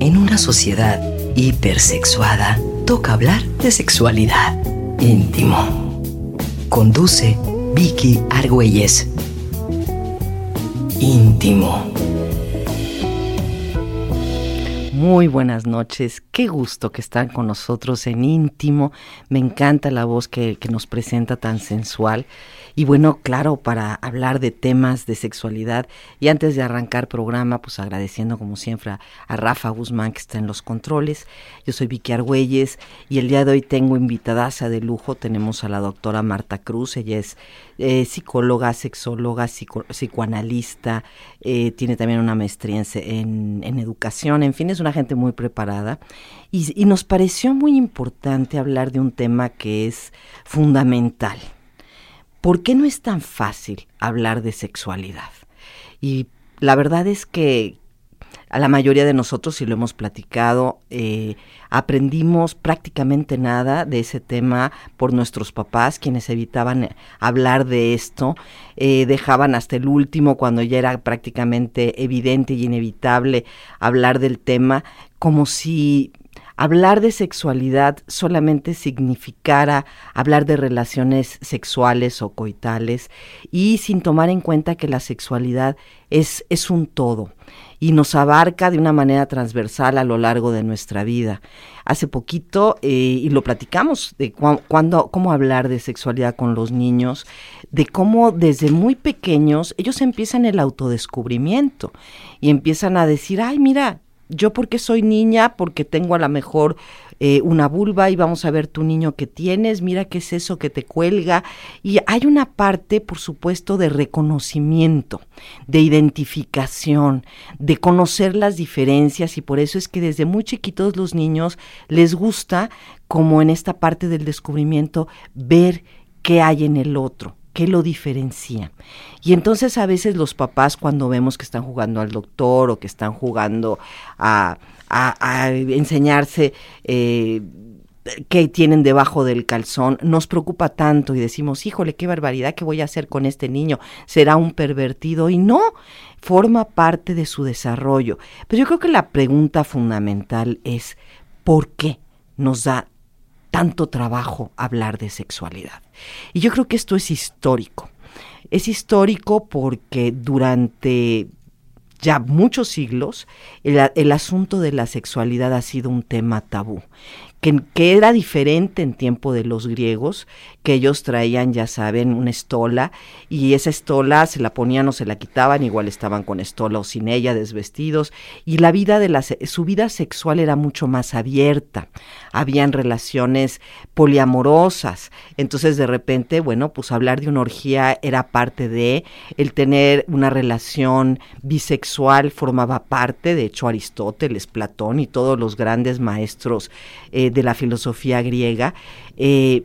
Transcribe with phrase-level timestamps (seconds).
[0.00, 1.00] En una sociedad
[1.34, 4.62] hipersexuada, toca hablar de sexualidad.
[5.00, 6.02] Íntimo.
[6.68, 7.36] Conduce
[7.74, 9.08] Vicky Argüelles.
[11.00, 11.92] Íntimo.
[14.92, 18.92] Muy buenas noches, qué gusto que están con nosotros en íntimo,
[19.28, 22.26] me encanta la voz que, que nos presenta tan sensual
[22.76, 25.86] y bueno, claro, para hablar de temas de sexualidad.
[26.18, 30.48] Y antes de arrancar programa, pues agradeciendo como siempre a, Rafa Guzmán que está en
[30.48, 31.28] los controles.
[31.64, 35.14] Yo soy Vicky Argüelles y el día de hoy tengo invitadaza de lujo.
[35.14, 36.96] Tenemos a la doctora Marta Cruz.
[36.96, 37.36] Ella es
[37.78, 41.04] eh, psicóloga, sexóloga, psicoanalista.
[41.42, 44.42] Eh, tiene también una maestría en, en, educación.
[44.42, 46.00] En fin, es una gente muy preparada.
[46.50, 50.12] Y, y nos pareció muy importante hablar de un tema que es
[50.44, 51.38] fundamental
[52.44, 55.30] ¿por qué no es tan fácil hablar de sexualidad?
[56.02, 56.26] Y
[56.60, 57.78] la verdad es que
[58.50, 61.36] a la mayoría de nosotros, si lo hemos platicado, eh,
[61.70, 68.34] aprendimos prácticamente nada de ese tema por nuestros papás, quienes evitaban hablar de esto,
[68.76, 73.46] eh, dejaban hasta el último, cuando ya era prácticamente evidente y inevitable
[73.80, 74.84] hablar del tema,
[75.18, 76.12] como si
[76.56, 83.10] hablar de sexualidad solamente significara hablar de relaciones sexuales o coitales
[83.50, 85.76] y sin tomar en cuenta que la sexualidad
[86.10, 87.32] es, es un todo
[87.80, 91.42] y nos abarca de una manera transversal a lo largo de nuestra vida.
[91.84, 97.26] Hace poquito, eh, y lo platicamos, de cuando, cómo hablar de sexualidad con los niños,
[97.70, 101.92] de cómo desde muy pequeños ellos empiezan el autodescubrimiento
[102.40, 106.76] y empiezan a decir, ay, mira, yo porque soy niña, porque tengo a lo mejor
[107.20, 110.58] eh, una vulva y vamos a ver tu niño que tienes, mira qué es eso
[110.58, 111.44] que te cuelga.
[111.82, 115.20] Y hay una parte, por supuesto, de reconocimiento,
[115.66, 117.24] de identificación,
[117.58, 121.58] de conocer las diferencias y por eso es que desde muy chiquitos los niños
[121.88, 122.70] les gusta,
[123.08, 125.84] como en esta parte del descubrimiento, ver
[126.22, 128.72] qué hay en el otro ¿Qué lo diferencia?
[129.22, 132.88] Y entonces a veces los papás cuando vemos que están jugando al doctor o que
[132.88, 133.78] están jugando
[134.18, 134.58] a,
[135.40, 137.42] enseñarse eh,
[138.28, 142.80] qué tienen debajo del calzón, nos preocupa tanto y decimos, híjole, qué barbaridad, ¿qué voy
[142.80, 143.78] a hacer con este niño?
[144.06, 145.30] ¿Será un pervertido?
[145.30, 145.60] Y no,
[146.20, 148.18] forma parte de su desarrollo.
[148.48, 150.98] Pero yo creo que la pregunta fundamental es,
[151.44, 152.00] ¿por qué
[152.36, 152.88] nos da
[153.54, 155.80] tanto trabajo hablar de sexualidad.
[156.32, 157.88] Y yo creo que esto es histórico.
[158.50, 161.28] Es histórico porque durante
[162.00, 163.28] ya muchos siglos
[163.62, 166.82] el, asunto de la sexualidad ha sido un tema tabú
[167.74, 170.26] que, era diferente en tiempo de los griegos,
[170.62, 172.90] que ellos traían, ya saben, una estola,
[173.28, 176.84] y esa estola se la ponían o se la quitaban, igual estaban con estola o
[176.84, 178.14] sin ella, desvestidos,
[178.46, 181.88] y la vida de la, su vida sexual era mucho más abierta,
[182.32, 183.60] habían relaciones
[183.92, 189.04] poliamorosas, entonces de repente, bueno, pues hablar de una orgía era parte de,
[189.36, 196.00] el tener una relación bisexual formaba parte, de hecho Aristóteles, Platón y todos los grandes
[196.00, 196.70] maestros
[197.12, 198.74] eh, de la filosofía griega,
[199.16, 199.64] eh,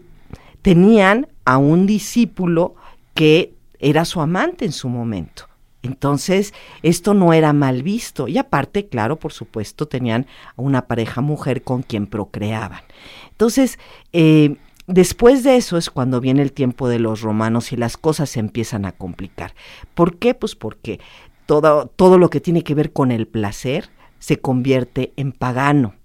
[0.62, 2.75] tenían a un discípulo
[3.13, 5.50] que era su amante en su momento.
[5.81, 6.53] Entonces,
[6.84, 8.28] esto no era mal visto.
[8.28, 10.28] Y aparte, claro, por supuesto, tenían
[10.58, 12.81] a una pareja mujer con quien procreaban.
[13.31, 13.79] Entonces,
[14.12, 18.29] eh, después de eso es cuando viene el tiempo de los romanos y las cosas
[18.29, 19.56] se empiezan a complicar.
[19.94, 20.34] ¿Por qué?
[20.34, 21.00] Pues porque
[21.46, 25.96] todo, todo lo que tiene que ver con el placer se convierte en pagano.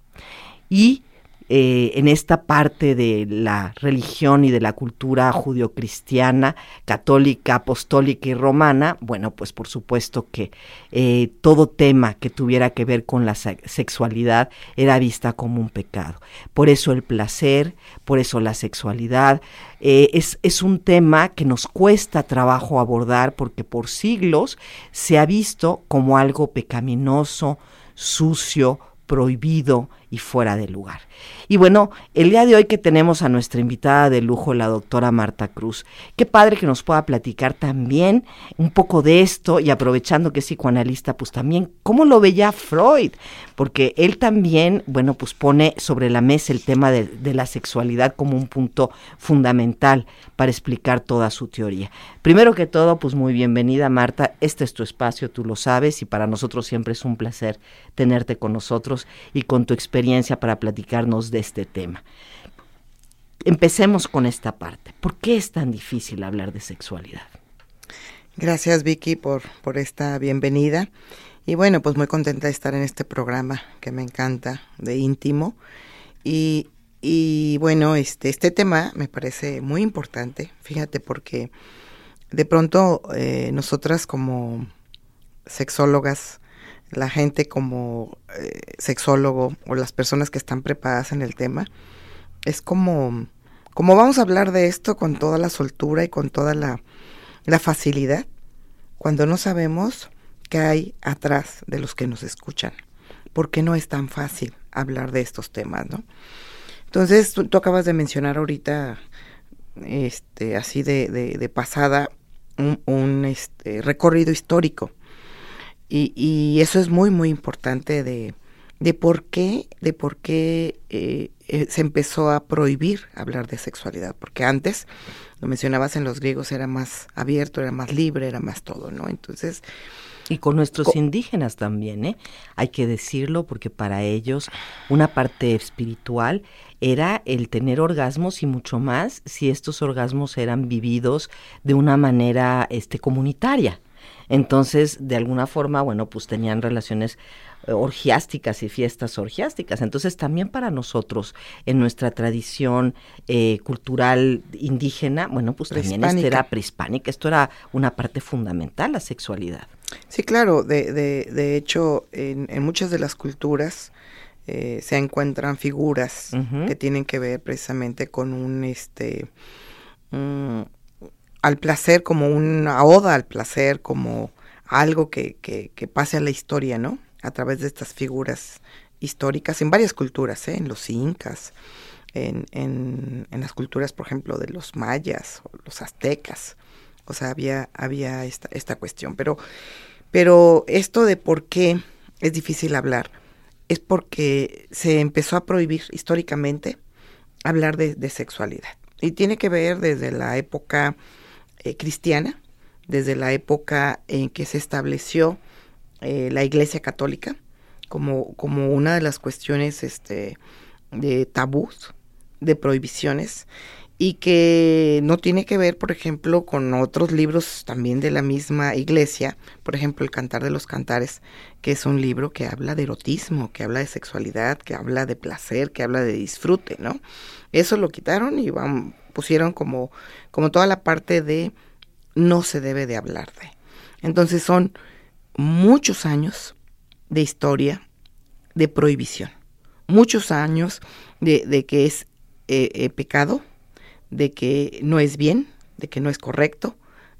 [0.70, 1.02] Y
[1.50, 6.56] eh, en esta parte de la religión y de la cultura judio-cristiana,
[6.86, 10.50] católica, apostólica y romana, bueno, pues por supuesto que
[10.90, 16.18] eh, todo tema que tuviera que ver con la sexualidad era vista como un pecado.
[16.54, 17.74] Por eso el placer,
[18.06, 19.42] por eso la sexualidad,
[19.80, 24.56] eh, es, es un tema que nos cuesta trabajo abordar porque por siglos
[24.92, 27.58] se ha visto como algo pecaminoso,
[27.94, 31.00] sucio, prohibido y fuera de lugar.
[31.48, 35.10] Y bueno, el día de hoy que tenemos a nuestra invitada de lujo, la doctora
[35.10, 35.84] Marta Cruz,
[36.14, 38.24] qué padre que nos pueda platicar también
[38.56, 43.10] un poco de esto y aprovechando que es psicoanalista, pues también cómo lo veía Freud,
[43.56, 48.14] porque él también, bueno, pues pone sobre la mesa el tema de, de la sexualidad
[48.14, 50.06] como un punto fundamental
[50.36, 51.90] para explicar toda su teoría.
[52.22, 56.04] Primero que todo, pues muy bienvenida Marta, este es tu espacio, tú lo sabes, y
[56.04, 57.58] para nosotros siempre es un placer
[57.96, 60.03] tenerte con nosotros y con tu experiencia
[60.38, 62.02] para platicarnos de este tema.
[63.44, 64.94] Empecemos con esta parte.
[65.00, 67.22] ¿Por qué es tan difícil hablar de sexualidad?
[68.36, 70.88] Gracias Vicky por, por esta bienvenida.
[71.46, 75.54] Y bueno, pues muy contenta de estar en este programa que me encanta, de íntimo.
[76.22, 76.68] Y,
[77.00, 81.50] y bueno, este, este tema me parece muy importante, fíjate, porque
[82.30, 84.66] de pronto eh, nosotras como
[85.46, 86.40] sexólogas,
[86.96, 91.66] la gente como eh, sexólogo o las personas que están preparadas en el tema,
[92.44, 93.26] es como,
[93.72, 96.80] como vamos a hablar de esto con toda la soltura y con toda la,
[97.58, 98.26] facilidad,
[98.98, 100.10] cuando no sabemos
[100.48, 102.72] qué hay atrás de los que nos escuchan,
[103.32, 106.04] porque no es tan fácil hablar de estos temas, ¿no?
[106.86, 108.98] Entonces, tú, acabas de mencionar ahorita,
[109.84, 112.08] este, así de, de, pasada,
[112.56, 114.92] un, este, recorrido histórico.
[115.94, 118.34] Y, y, eso es muy, muy importante de,
[118.80, 124.16] de por qué, de por qué eh, eh, se empezó a prohibir hablar de sexualidad.
[124.18, 124.88] Porque antes,
[125.40, 129.08] lo mencionabas en los griegos, era más abierto, era más libre, era más todo, ¿no?
[129.08, 129.62] Entonces,
[130.28, 132.16] y con nuestros indígenas también, ¿eh?
[132.56, 134.50] Hay que decirlo porque para ellos
[134.88, 136.42] una parte espiritual
[136.80, 141.30] era el tener orgasmos y mucho más si estos orgasmos eran vividos
[141.62, 143.80] de una manera este comunitaria.
[144.28, 147.18] Entonces, de alguna forma, bueno, pues tenían relaciones
[147.66, 149.82] eh, orgiásticas y fiestas orgiásticas.
[149.82, 151.34] Entonces, también para nosotros,
[151.66, 152.94] en nuestra tradición
[153.28, 159.00] eh, cultural indígena, bueno, pues también esto era prehispánica, esto era una parte fundamental, la
[159.00, 159.68] sexualidad.
[160.08, 163.92] Sí, claro, de, de, de hecho, en, en, muchas de las culturas
[164.46, 166.32] eh, se encuentran figuras
[166.66, 169.30] que tienen que ver precisamente con un, este,
[171.44, 174.30] al placer, como una oda al placer, como
[174.64, 176.98] algo que, que, pase a la historia, ¿no?
[177.20, 178.62] A través de estas figuras
[178.98, 180.56] históricas en varias culturas, ¿eh?
[180.56, 181.52] en los incas,
[182.14, 186.56] en, en, en, las culturas, por ejemplo, de los mayas o los aztecas.
[187.04, 189.14] O sea, había, había esta, esta cuestión.
[189.14, 189.36] Pero,
[190.10, 191.78] pero esto de por qué
[192.20, 193.10] es difícil hablar
[193.68, 196.78] es porque se empezó a prohibir históricamente
[197.44, 198.78] hablar de, sexualidad.
[199.02, 200.96] Y tiene que ver desde la época
[201.64, 202.40] eh, cristiana,
[202.86, 205.38] desde la época en que se estableció
[206.00, 207.36] eh, la Iglesia Católica
[207.88, 210.36] como, como una de las cuestiones este,
[210.90, 211.94] de tabús,
[212.40, 213.46] de prohibiciones,
[213.96, 218.74] y que no tiene que ver, por ejemplo, con otros libros también de la misma
[218.74, 221.22] iglesia, por ejemplo, El Cantar de los Cantares,
[221.62, 225.14] que es un libro que habla de erotismo, que habla de sexualidad, que habla de
[225.14, 227.00] placer, que habla de disfrute, ¿no?
[227.52, 229.90] Eso lo quitaron y van, pusieron como,
[230.30, 231.52] como toda la parte de
[232.14, 233.50] no se debe de hablar de.
[234.02, 234.72] Entonces son
[235.36, 236.54] muchos años
[237.08, 237.88] de historia
[238.54, 239.30] de prohibición,
[239.86, 240.80] muchos años
[241.20, 242.06] de, de que es
[242.48, 243.40] eh, eh, pecado,
[244.10, 246.76] de que no es bien, de que no es correcto,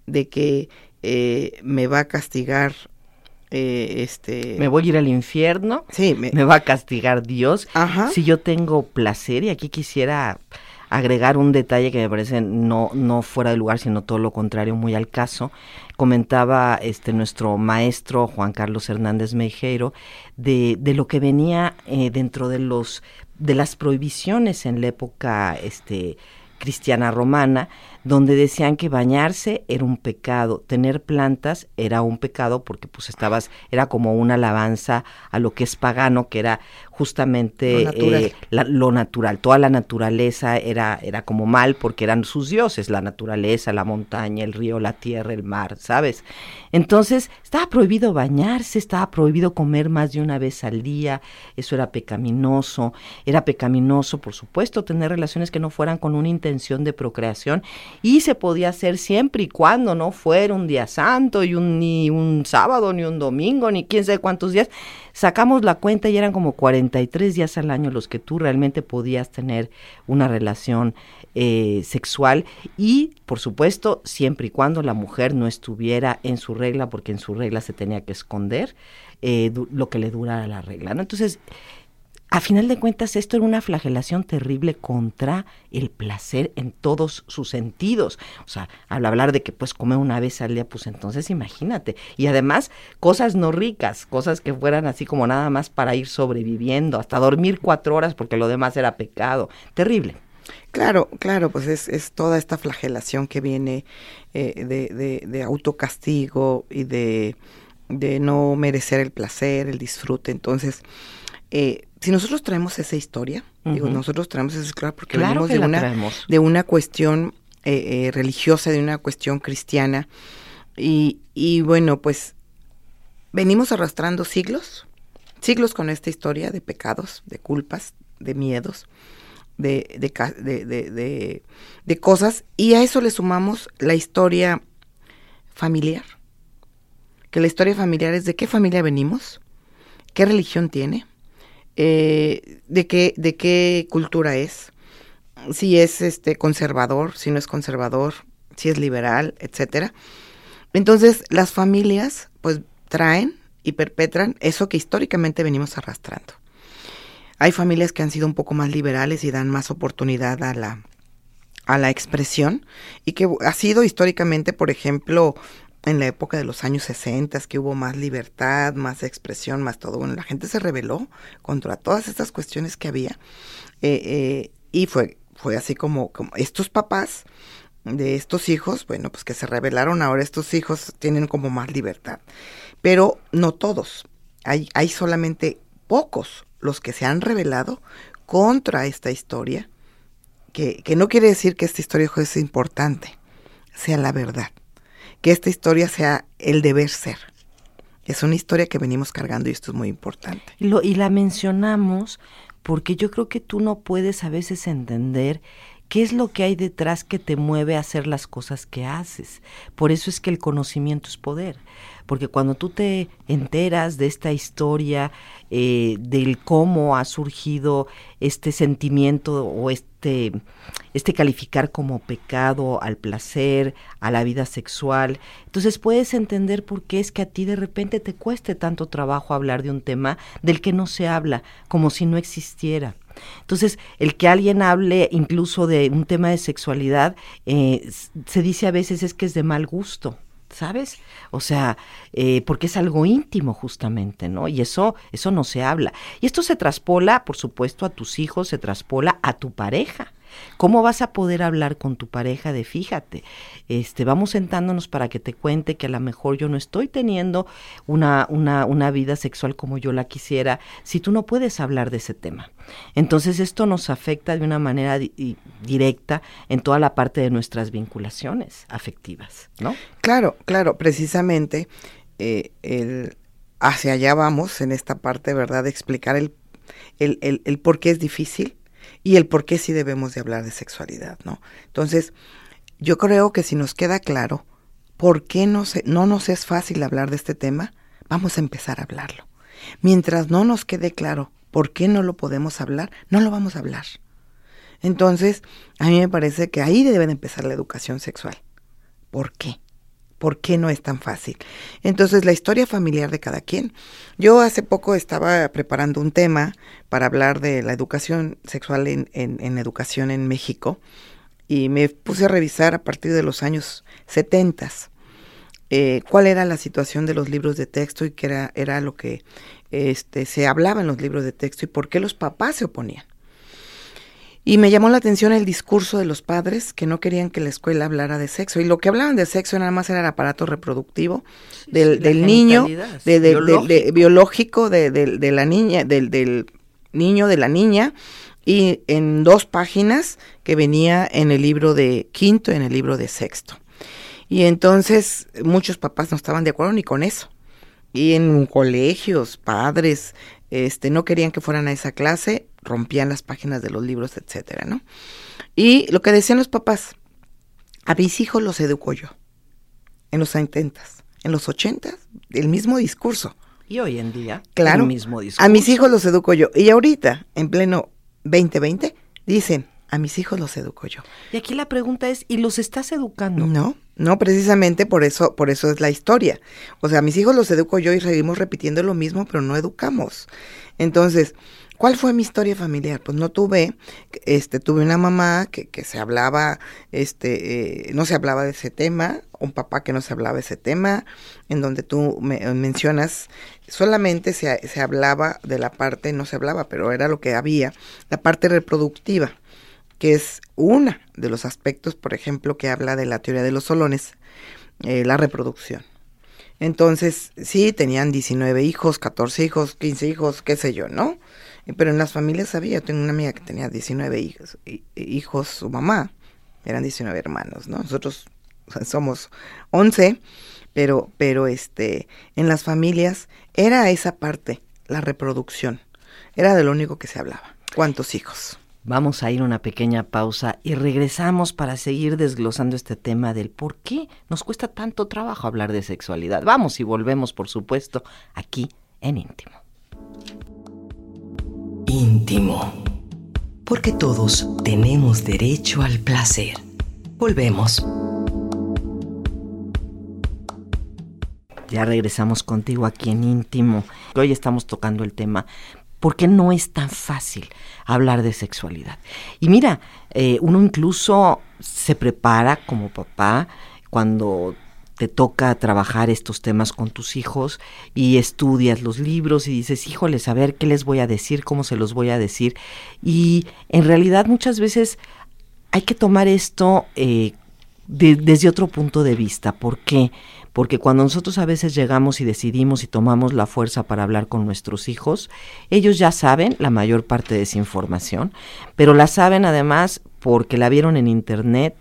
[0.07, 0.69] de que
[1.03, 2.75] eh, me va a castigar
[3.51, 8.09] eh, este me voy a ir al infierno sí me, va a castigar Dios Ajá.
[8.11, 10.39] si yo tengo placer y aquí quisiera
[10.97, 14.77] agregar un detalle que me parece no no fuera de lugar sino todo lo contrario
[14.77, 15.51] muy al caso.
[15.97, 19.93] Comentaba este nuestro maestro Juan Carlos Hernández Meijeiro
[20.37, 23.03] de, de lo que venía eh, dentro de los
[23.39, 26.17] de las prohibiciones en la época este
[26.59, 27.69] cristiana romana,
[28.05, 33.51] donde decían que bañarse era un pecado, tener plantas era un pecado porque pues estabas,
[33.71, 36.61] era como una alabanza a lo que es pagano, que era
[36.91, 38.35] justamente lo natural, eh,
[38.69, 39.39] lo natural.
[39.39, 44.45] toda la naturaleza era, era como mal porque eran sus dioses, la naturaleza, la montaña,
[44.45, 46.25] el río, la tierra, el mar, ¿sabes?
[46.73, 51.21] Entonces estaba prohibido bañarse, estaba prohibido comer más de una vez al día,
[51.57, 52.93] eso era pecaminoso,
[53.25, 57.63] era pecaminoso, por supuesto, tener relaciones que no fueran con una intención de procreación
[58.03, 62.11] y se podía hacer siempre y cuando no fuera un día santo y un, ni
[62.11, 64.69] un sábado, ni un domingo, ni quién sabe cuántos días.
[65.13, 69.31] Sacamos la cuenta y eran como 43 días al año los que tú realmente podías
[69.31, 69.71] tener
[70.07, 70.95] una relación
[71.37, 72.45] eh, sexual
[72.77, 77.19] y, por supuesto, siempre y cuando la mujer no estuviera en su regla, porque en
[77.19, 78.75] su regla se tenía que esconder
[79.23, 80.95] eh, lo que le durara la regla.
[80.95, 81.03] ¿no?
[81.03, 81.39] Entonces,
[82.35, 87.49] a final de cuentas, esto era una flagelación terrible contra el placer en todos sus
[87.49, 88.19] sentidos.
[88.45, 91.95] O sea, al hablar de que pues come una vez al día, pues entonces imagínate.
[92.17, 96.99] Y además, cosas no ricas, cosas que fueran así como nada más para ir sobreviviendo,
[96.99, 99.49] hasta dormir cuatro horas porque lo demás era pecado.
[99.75, 100.17] Terrible.
[100.73, 103.85] Claro, claro, pues es, es toda esta flagelación que viene
[104.33, 107.37] eh, de, de, de autocastigo y de,
[107.89, 110.33] de no merecer el placer, el disfrute.
[110.33, 110.83] Entonces,
[111.53, 116.13] eh, si nosotros traemos esa historia, digo, nosotros traemos esa historia porque venimos de, una,
[116.29, 117.33] de una cuestión
[117.65, 120.07] eh, eh, religiosa, de una cuestión cristiana,
[120.77, 122.35] y, y bueno, pues
[123.33, 124.87] venimos arrastrando siglos,
[125.41, 128.87] siglos con esta historia de pecados, de culpas, de miedos,
[129.57, 131.43] de, de,
[131.87, 134.61] de, cosas, y a eso le sumamos la historia
[135.55, 136.05] familiar,
[137.31, 139.41] que la historia familiar es de qué familia venimos,
[140.13, 141.07] qué religión tiene,
[141.77, 144.73] eh, de, qué, de qué cultura es,
[145.53, 148.15] si es este conservador, si no es conservador,
[148.57, 149.93] si es liberal, etcétera.
[150.73, 156.35] Entonces, las familias pues traen y perpetran eso que históricamente venimos arrastrando.
[157.39, 160.83] Hay familias que han sido un poco más liberales y dan más oportunidad a la
[161.67, 162.67] a la expresión
[163.05, 165.35] y que ha sido históricamente, por ejemplo,
[165.85, 169.99] en la época de los años 60, que hubo más libertad, más expresión, más todo.
[169.99, 171.09] Bueno, la gente se rebeló
[171.43, 173.19] contra todas estas cuestiones que había
[173.83, 177.25] eh, eh, y fue, fue así como, como estos papás
[177.85, 182.21] de estos hijos, bueno, pues que se rebelaron, ahora estos hijos tienen como más libertad.
[182.81, 184.07] Pero no todos,
[184.45, 187.83] hay, hay solamente pocos los que se han rebelado
[188.25, 189.69] contra esta historia,
[190.53, 193.19] que, que no quiere decir que esta historia es importante,
[193.75, 194.51] sea la verdad,
[195.25, 197.17] que esta historia sea el deber ser.
[198.05, 200.45] Es una historia que venimos cargando y esto es muy importante.
[200.59, 202.21] Y, la mencionamos
[202.63, 205.41] porque yo creo que tú no puedes a veces entender
[205.89, 209.43] ¿Qué es lo que hay detrás que te mueve a hacer las cosas que haces?
[209.75, 211.57] Por eso es que el conocimiento es poder.
[212.07, 215.13] Porque cuando tú te enteras de esta historia,
[215.51, 217.87] eh, del cómo ha surgido
[218.19, 219.87] este sentimiento o este,
[220.95, 227.01] este calificar como pecado al placer, a la vida sexual, entonces puedes entender por qué
[227.01, 230.61] es que a ti de repente te cueste tanto trabajo hablar de un tema del
[230.61, 232.95] que no se habla, como si no existiera.
[233.41, 237.89] Entonces, el que alguien hable incluso de un tema de sexualidad, eh,
[238.27, 240.19] se dice a veces es que es de mal gusto.
[240.55, 240.99] ¿Sabes?
[241.31, 241.77] O sea,
[242.13, 244.49] eh, porque es algo íntimo justamente, ¿no?
[244.49, 245.93] Y eso, eso no se habla.
[246.21, 250.13] Y esto se traspola, por supuesto, a tus hijos, se traspola a tu pareja.
[250.57, 253.25] ¿Cómo vas a poder hablar con tu pareja de fíjate?
[253.69, 257.47] Este, vamos sentándonos para que te cuente que a lo mejor yo no estoy teniendo
[257.87, 261.99] una, una, una vida sexual como yo la quisiera, si tú no puedes hablar de
[261.99, 262.51] ese tema.
[262.95, 264.99] Entonces esto nos afecta de una manera
[265.63, 269.75] directa en toda la parte de nuestras vinculaciones afectivas, ¿no?
[270.01, 271.69] Claro, claro, precisamente
[272.19, 273.17] eh, el,
[273.61, 275.65] hacia allá vamos en esta parte, ¿verdad?
[275.65, 276.35] De explicar el,
[276.99, 278.57] el, el, el por qué es difícil
[279.05, 281.41] y el por qué sí debemos de hablar de sexualidad, ¿no?
[281.67, 282.13] Entonces,
[282.81, 284.45] yo creo que si nos queda claro
[284.97, 287.73] por qué no, se, no nos es fácil hablar de este tema,
[288.09, 289.29] vamos a empezar a hablarlo.
[289.83, 293.61] Mientras no nos quede claro por qué no lo podemos hablar, no lo vamos a
[293.61, 293.85] hablar.
[294.81, 295.43] Entonces,
[295.79, 298.39] a mí me parece que ahí debe de empezar la educación sexual.
[299.11, 299.61] ¿Por qué?
[300.25, 301.37] ¿Por qué no es tan fácil?
[301.83, 303.75] Entonces, la historia familiar de cada quien.
[304.17, 306.55] Yo hace poco estaba preparando un tema
[306.89, 310.81] para hablar de la educación sexual en, en, educación en México
[311.47, 314.71] y me puse a revisar a partir de los años 70
[315.69, 318.97] eh, cuál era la situación de los libros de texto y qué era, era lo
[318.97, 319.23] que
[319.73, 323.05] este, se hablaba en los libros de texto y por qué los papás se oponían.
[324.47, 327.49] Y me llamó la atención el discurso de los padres que no querían que la
[327.49, 328.61] escuela hablara de sexo.
[328.61, 331.25] Y lo que hablaban de sexo nada más era el aparato reproductivo
[331.67, 332.67] del, del niño,
[333.05, 336.47] de, biológico, de, de, la niña, del, del
[336.93, 337.95] niño, de la niña,
[338.45, 342.99] y en dos páginas que venía en el libro de quinto y en el libro
[342.99, 343.59] de sexto.
[344.29, 347.31] Y entonces muchos papás no estaban de acuerdo ni con eso.
[347.95, 350.15] Y en colegios, padres,
[350.51, 354.65] este, no querían que fueran a esa clase, rompían las páginas de los libros, etcétera,
[354.67, 354.81] ¿no?
[355.55, 356.97] Y lo que decían los papás,
[357.85, 359.09] a mis hijos los educo yo,
[360.11, 360.81] en los 70,
[361.23, 361.95] en los 80,
[362.31, 363.37] el mismo discurso.
[363.69, 365.45] Y hoy en día, claro, el mismo discurso.
[365.45, 366.51] A mis hijos los educo yo.
[366.55, 367.91] Y ahorita, en pleno
[368.25, 368.95] 2020,
[369.27, 371.03] dicen, a mis hijos los educo yo.
[371.33, 373.47] Y aquí la pregunta es, ¿y los estás educando?
[373.47, 376.41] No, no, precisamente por eso, por eso es la historia.
[376.81, 379.57] O sea, a mis hijos los educo yo y seguimos repitiendo lo mismo, pero no
[379.57, 380.27] educamos.
[380.79, 381.35] Entonces,
[381.79, 383.01] ¿cuál fue mi historia familiar?
[383.01, 383.75] Pues no tuve,
[384.25, 386.59] este, tuve una mamá que, que se hablaba,
[386.93, 390.41] este, eh, no se hablaba de ese tema, un papá que no se hablaba de
[390.41, 391.05] ese tema,
[391.49, 393.29] en donde tú me, mencionas,
[393.69, 397.73] solamente se, se hablaba de la parte, no se hablaba, pero era lo que había,
[398.11, 399.33] la parte reproductiva
[399.99, 403.65] que es una de los aspectos, por ejemplo, que habla de la teoría de los
[403.65, 404.15] solones,
[404.83, 405.83] eh, la reproducción.
[406.61, 411.19] Entonces, sí, tenían 19 hijos, 14 hijos, 15 hijos, qué sé yo, ¿no?
[411.77, 414.59] Pero en las familias había, tengo una amiga que tenía 19 hijos,
[414.95, 416.13] hijos, su mamá,
[416.65, 417.79] eran 19 hermanos, ¿no?
[417.79, 418.27] Nosotros
[418.85, 419.31] somos
[419.71, 420.21] 11,
[420.73, 425.81] pero, pero este, en las familias era esa parte, la reproducción,
[426.37, 427.57] era de lo único que se hablaba.
[427.75, 428.59] ¿Cuántos hijos?
[428.87, 433.77] Vamos a ir una pequeña pausa y regresamos para seguir desglosando este tema del por
[433.77, 436.45] qué nos cuesta tanto trabajo hablar de sexualidad.
[436.45, 438.05] Vamos y volvemos, por supuesto,
[438.35, 438.69] aquí
[439.01, 439.57] en íntimo.
[441.97, 442.73] Íntimo.
[443.65, 446.57] Porque todos tenemos derecho al placer.
[447.19, 447.87] Volvemos.
[451.69, 453.85] Ya regresamos contigo aquí en íntimo.
[454.17, 455.47] Hoy estamos tocando el tema
[456.01, 457.49] porque no es tan fácil
[457.87, 458.99] hablar de sexualidad.
[459.39, 459.79] Y mira,
[460.11, 463.47] eh, uno incluso se prepara como papá
[463.89, 464.57] cuando
[464.97, 467.61] te toca trabajar estos temas con tus hijos
[467.95, 471.65] y estudias los libros y dices, híjoles, a ver qué les voy a decir, cómo
[471.65, 472.55] se los voy a decir.
[473.03, 474.99] Y en realidad muchas veces
[475.73, 477.33] hay que tomar esto eh,
[477.87, 479.53] desde otro punto de vista.
[479.53, 480.13] ¿Por qué?
[480.55, 484.47] porque cuando nosotros a veces llegamos y decidimos y tomamos la fuerza para hablar con
[484.47, 485.29] nuestros hijos,
[485.69, 488.33] ellos ya saben la mayor parte de esa información,
[488.77, 491.75] pero la saben además porque la vieron en internet,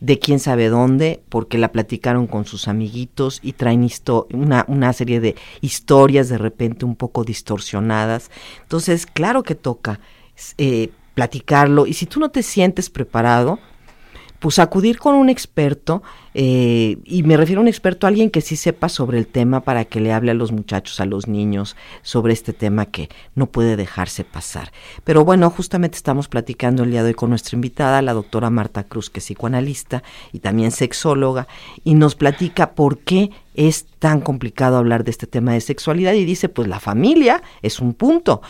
[0.00, 3.88] de quién sabe dónde, porque la platicaron con sus amiguitos y traen
[4.32, 8.30] una, una serie de historias de repente un poco distorsionadas.
[8.62, 10.00] Entonces, claro que toca
[10.58, 13.58] eh, platicarlo y si tú no te sientes preparado,
[14.38, 16.02] pues acudir con un experto,
[16.34, 19.84] eh, y me refiero a un experto, alguien que sí sepa sobre el tema para
[19.84, 23.76] que le hable a los muchachos, a los niños, sobre este tema que no puede
[23.76, 24.72] dejarse pasar.
[25.04, 28.84] Pero bueno, justamente estamos platicando el día de hoy con nuestra invitada, la doctora Marta
[28.84, 30.02] Cruz, que es psicoanalista
[30.32, 31.48] y también sexóloga,
[31.84, 36.24] y nos platica por qué es tan complicado hablar de este tema de sexualidad y
[36.24, 38.42] dice, pues la familia es un punto,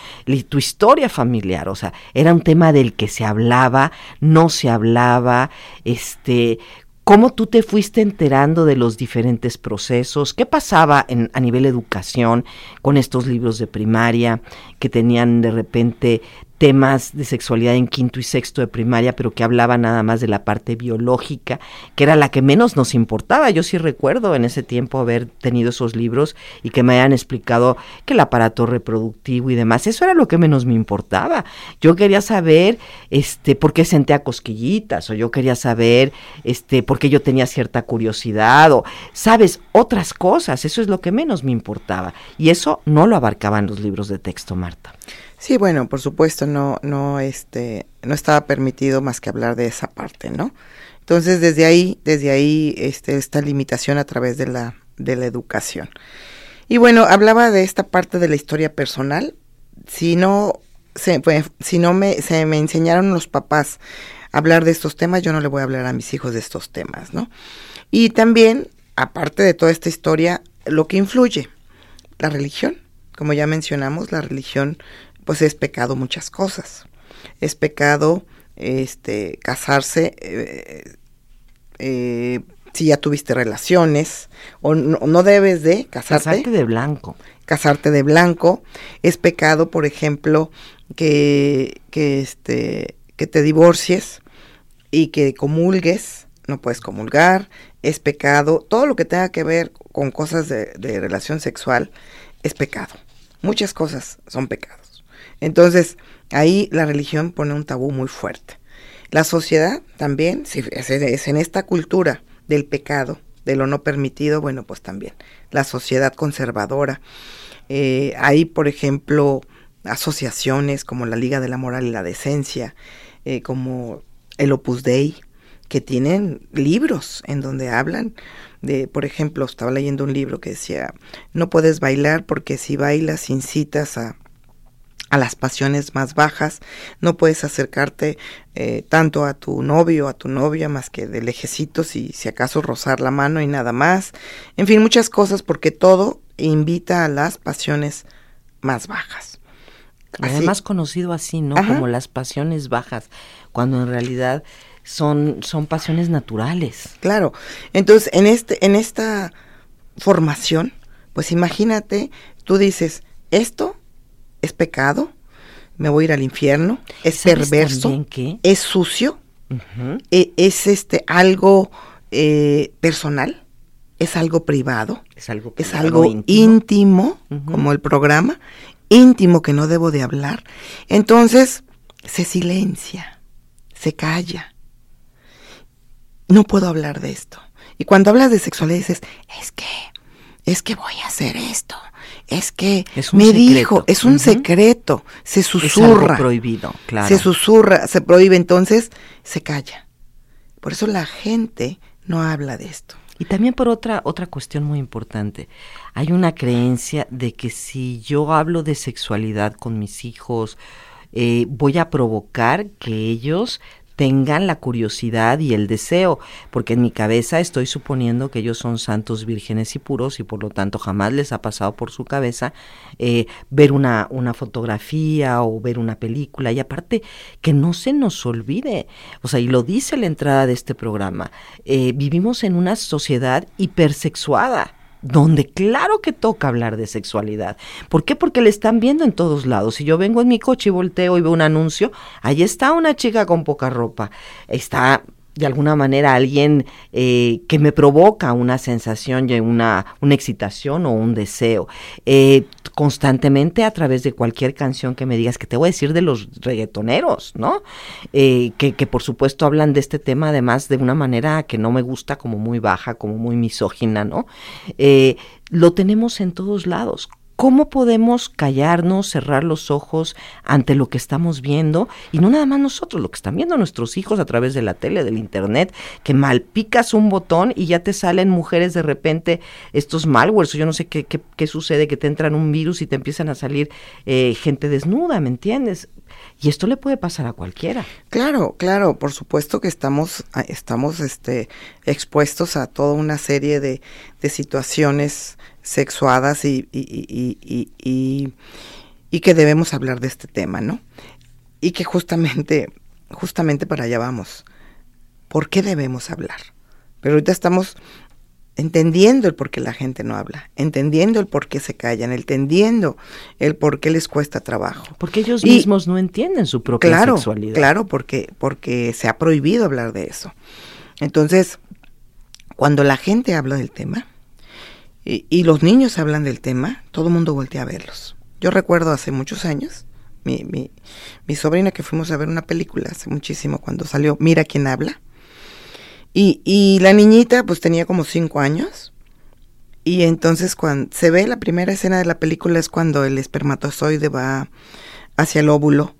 [0.48, 5.50] tu historia familiar, o sea, era un tema del que se hablaba, no se hablaba,
[5.84, 6.58] este,
[7.06, 12.44] cómo tú te fuiste enterando de los diferentes procesos, qué pasaba en, a nivel educación
[12.82, 14.40] con estos libros de primaria
[14.80, 16.20] que tenían de repente
[16.58, 20.28] temas de sexualidad en quinto y sexto de primaria, pero que hablaba nada más de
[20.28, 21.60] la parte biológica,
[21.94, 23.50] que era la que menos nos importaba.
[23.50, 27.76] Yo sí recuerdo en ese tiempo haber tenido esos libros y que me hayan explicado
[28.04, 31.44] que el aparato reproductivo y demás, eso era lo que menos me importaba.
[31.80, 32.78] Yo quería saber
[33.10, 36.12] este por qué sentía cosquillitas o yo quería saber
[36.44, 41.12] este por qué yo tenía cierta curiosidad o sabes, otras cosas, eso es lo que
[41.12, 44.94] menos me importaba y eso no lo abarcaban los libros de texto, Marta.
[45.38, 49.88] Sí, bueno, por supuesto, no, no, este, no estaba permitido más que hablar de esa
[49.88, 50.54] parte, ¿no?
[51.00, 55.88] Entonces, desde ahí, desde ahí, este, esta limitación a través de la, de la educación.
[56.68, 59.34] Y bueno, hablaba de esta parte de la historia personal.
[59.86, 60.60] Si no,
[60.94, 63.78] se, pues, si no me, se me enseñaron los papás
[64.32, 66.40] a hablar de estos temas, yo no le voy a hablar a mis hijos de
[66.40, 67.30] estos temas, ¿no?
[67.90, 71.50] Y también, aparte de toda esta historia, lo que influye,
[72.18, 72.78] la religión.
[73.16, 74.78] Como ya mencionamos, la religión
[75.26, 76.86] pues es pecado muchas cosas.
[77.40, 80.96] Es pecado este casarse eh,
[81.78, 82.40] eh,
[82.72, 84.28] si ya tuviste relaciones
[84.60, 86.24] o no, debes de casarte.
[86.24, 87.16] Casarte de blanco.
[87.44, 88.62] Casarte de blanco.
[89.02, 90.50] Es pecado, por ejemplo,
[90.94, 94.20] que, que, este, que te divorcies
[94.90, 96.26] y que comulgues.
[96.46, 97.48] No puedes comulgar.
[97.82, 98.64] Es pecado.
[98.68, 101.90] Todo lo que tenga que ver con cosas de, de relación sexual
[102.42, 102.94] es pecado.
[103.40, 104.95] Muchas cosas son pecados.
[105.40, 105.96] Entonces,
[106.30, 108.58] ahí la religión pone un tabú muy fuerte.
[109.10, 114.66] La sociedad también, si es en esta cultura del pecado, de lo no permitido, bueno,
[114.66, 115.14] pues también.
[115.50, 117.00] La sociedad conservadora.
[117.68, 119.40] Eh, hay, por ejemplo,
[119.84, 122.74] asociaciones como la Liga de la Moral y la Decencia,
[123.24, 124.02] eh, como
[124.38, 125.16] el Opus Dei,
[125.68, 128.14] que tienen libros en donde hablan
[128.62, 130.94] de, por ejemplo, estaba leyendo un libro que decía,
[131.32, 134.16] no puedes bailar porque si bailas incitas a
[135.08, 136.60] a las pasiones más bajas,
[137.00, 138.18] no puedes acercarte
[138.54, 142.28] eh, tanto a tu novio o a tu novia más que de lejecitos y si
[142.28, 144.12] acaso rozar la mano y nada más.
[144.56, 148.04] En fin, muchas cosas porque todo invita a las pasiones
[148.60, 149.38] más bajas.
[150.20, 151.56] Además conocido así, ¿no?
[151.56, 153.10] Como las pasiones bajas,
[153.52, 154.42] cuando en realidad
[154.82, 156.96] son, son pasiones naturales.
[157.00, 157.32] Claro.
[157.74, 159.32] Entonces, en este, en esta
[159.98, 160.72] formación,
[161.12, 162.10] pues imagínate,
[162.44, 163.75] tú dices, esto
[164.42, 165.10] es pecado,
[165.78, 168.06] me voy a ir al infierno, es perverso,
[168.42, 169.18] es sucio,
[170.10, 171.70] e, es este algo
[172.10, 173.44] eh, personal,
[173.98, 178.38] es algo privado, es algo, es algo íntimo, como el programa,
[178.88, 180.44] íntimo que no debo de hablar.
[180.88, 181.64] Entonces,
[182.04, 183.20] se silencia,
[183.74, 184.54] se calla.
[186.28, 187.40] No puedo hablar de esto.
[187.78, 189.00] Y cuando hablas de sexualidad dices,
[189.40, 189.64] es que,
[190.44, 191.76] es que voy a hacer esto,
[192.28, 196.14] es que me dijo, es un secreto, se susurra.
[196.14, 197.08] Es prohibido, claro.
[197.08, 198.90] Se susurra, se prohíbe, entonces
[199.22, 199.86] se calla.
[200.60, 202.96] Por eso la gente no habla de esto.
[203.18, 205.48] Y también por otra, otra cuestión muy importante,
[205.94, 210.58] hay una creencia de que si yo hablo de sexualidad con mis hijos,
[211.12, 213.60] eh, voy a provocar que ellos
[213.96, 216.18] tengan la curiosidad y el deseo,
[216.50, 220.42] porque en mi cabeza estoy suponiendo que ellos son santos, vírgenes y puros y por
[220.42, 222.52] lo tanto jamás les ha pasado por su cabeza
[222.98, 226.52] eh, ver una, una fotografía o ver una película.
[226.52, 227.02] Y aparte
[227.40, 228.86] que no se nos olvide,
[229.22, 231.32] o sea, y lo dice la entrada de este programa,
[231.64, 234.75] eh, vivimos en una sociedad hipersexuada
[235.06, 237.56] donde claro que toca hablar de sexualidad.
[237.88, 238.16] ¿Por qué?
[238.16, 239.76] Porque le están viendo en todos lados.
[239.76, 241.92] Si yo vengo en mi coche y volteo y veo un anuncio,
[242.22, 244.10] ahí está una chica con poca ropa.
[244.48, 245.02] Está
[245.36, 251.14] de alguna manera alguien eh, que me provoca una sensación, una, una excitación o un
[251.14, 251.68] deseo.
[252.06, 252.44] Eh,
[252.74, 256.02] constantemente a través de cualquier canción que me digas, que te voy a decir de
[256.02, 257.62] los reggaetoneros, ¿no?
[258.12, 261.70] Eh, que, que, por supuesto hablan de este tema además de una manera que no
[261.70, 264.26] me gusta, como muy baja, como muy misógina, ¿no?
[265.50, 267.08] lo tenemos en todos lados.
[267.36, 271.86] ¿Cómo podemos callarnos, cerrar los ojos ante lo que estamos viendo?
[272.10, 274.72] Y no nada más nosotros, lo que están viendo nuestros hijos a través de la
[274.72, 279.40] tele, del internet, que mal picas un botón y ya te salen mujeres de repente
[279.74, 282.96] estos malwares, yo no sé qué, qué, sucede, que te entran un virus y te
[282.96, 283.68] empiezan a salir
[284.06, 285.90] eh, gente desnuda, ¿me entiendes?
[286.40, 287.84] Y esto le puede pasar a cualquiera.
[288.08, 291.48] Claro, claro, por supuesto que estamos, estamos este,
[291.84, 293.82] expuestos a toda una serie de,
[294.20, 297.38] de situaciones sexuadas y, y,
[297.82, 298.32] y,
[299.10, 300.78] y, que debemos hablar de este tema, ¿no?
[301.60, 302.68] Y que justamente,
[303.10, 304.44] justamente para allá vamos.
[305.26, 306.38] ¿Por qué debemos hablar?
[307.00, 307.76] Pero ahorita estamos
[308.54, 312.96] entendiendo el por qué la gente no habla, entendiendo el por qué se callan, entendiendo
[313.40, 314.86] el por qué les cuesta trabajo.
[314.98, 317.54] Porque ellos mismos no entienden su propia claro, sexualidad.
[317.54, 320.32] Claro, porque, porque se ha prohibido hablar de eso.
[321.00, 321.58] Entonces,
[322.54, 324.06] cuando la gente habla del tema,
[325.06, 328.16] y, los niños hablan del tema, todo el mundo voltea a verlos.
[328.40, 329.86] Yo recuerdo hace muchos años,
[330.24, 330.72] mi, mi,
[331.28, 335.00] mi sobrina que fuimos a ver una película hace muchísimo cuando salió Mira quién habla.
[336.12, 338.92] Y, y la niñita pues tenía como cinco años.
[339.84, 344.08] Y entonces cuando se ve la primera escena de la película es cuando el espermatozoide
[344.08, 344.50] va
[345.16, 345.94] hacia el óvulo.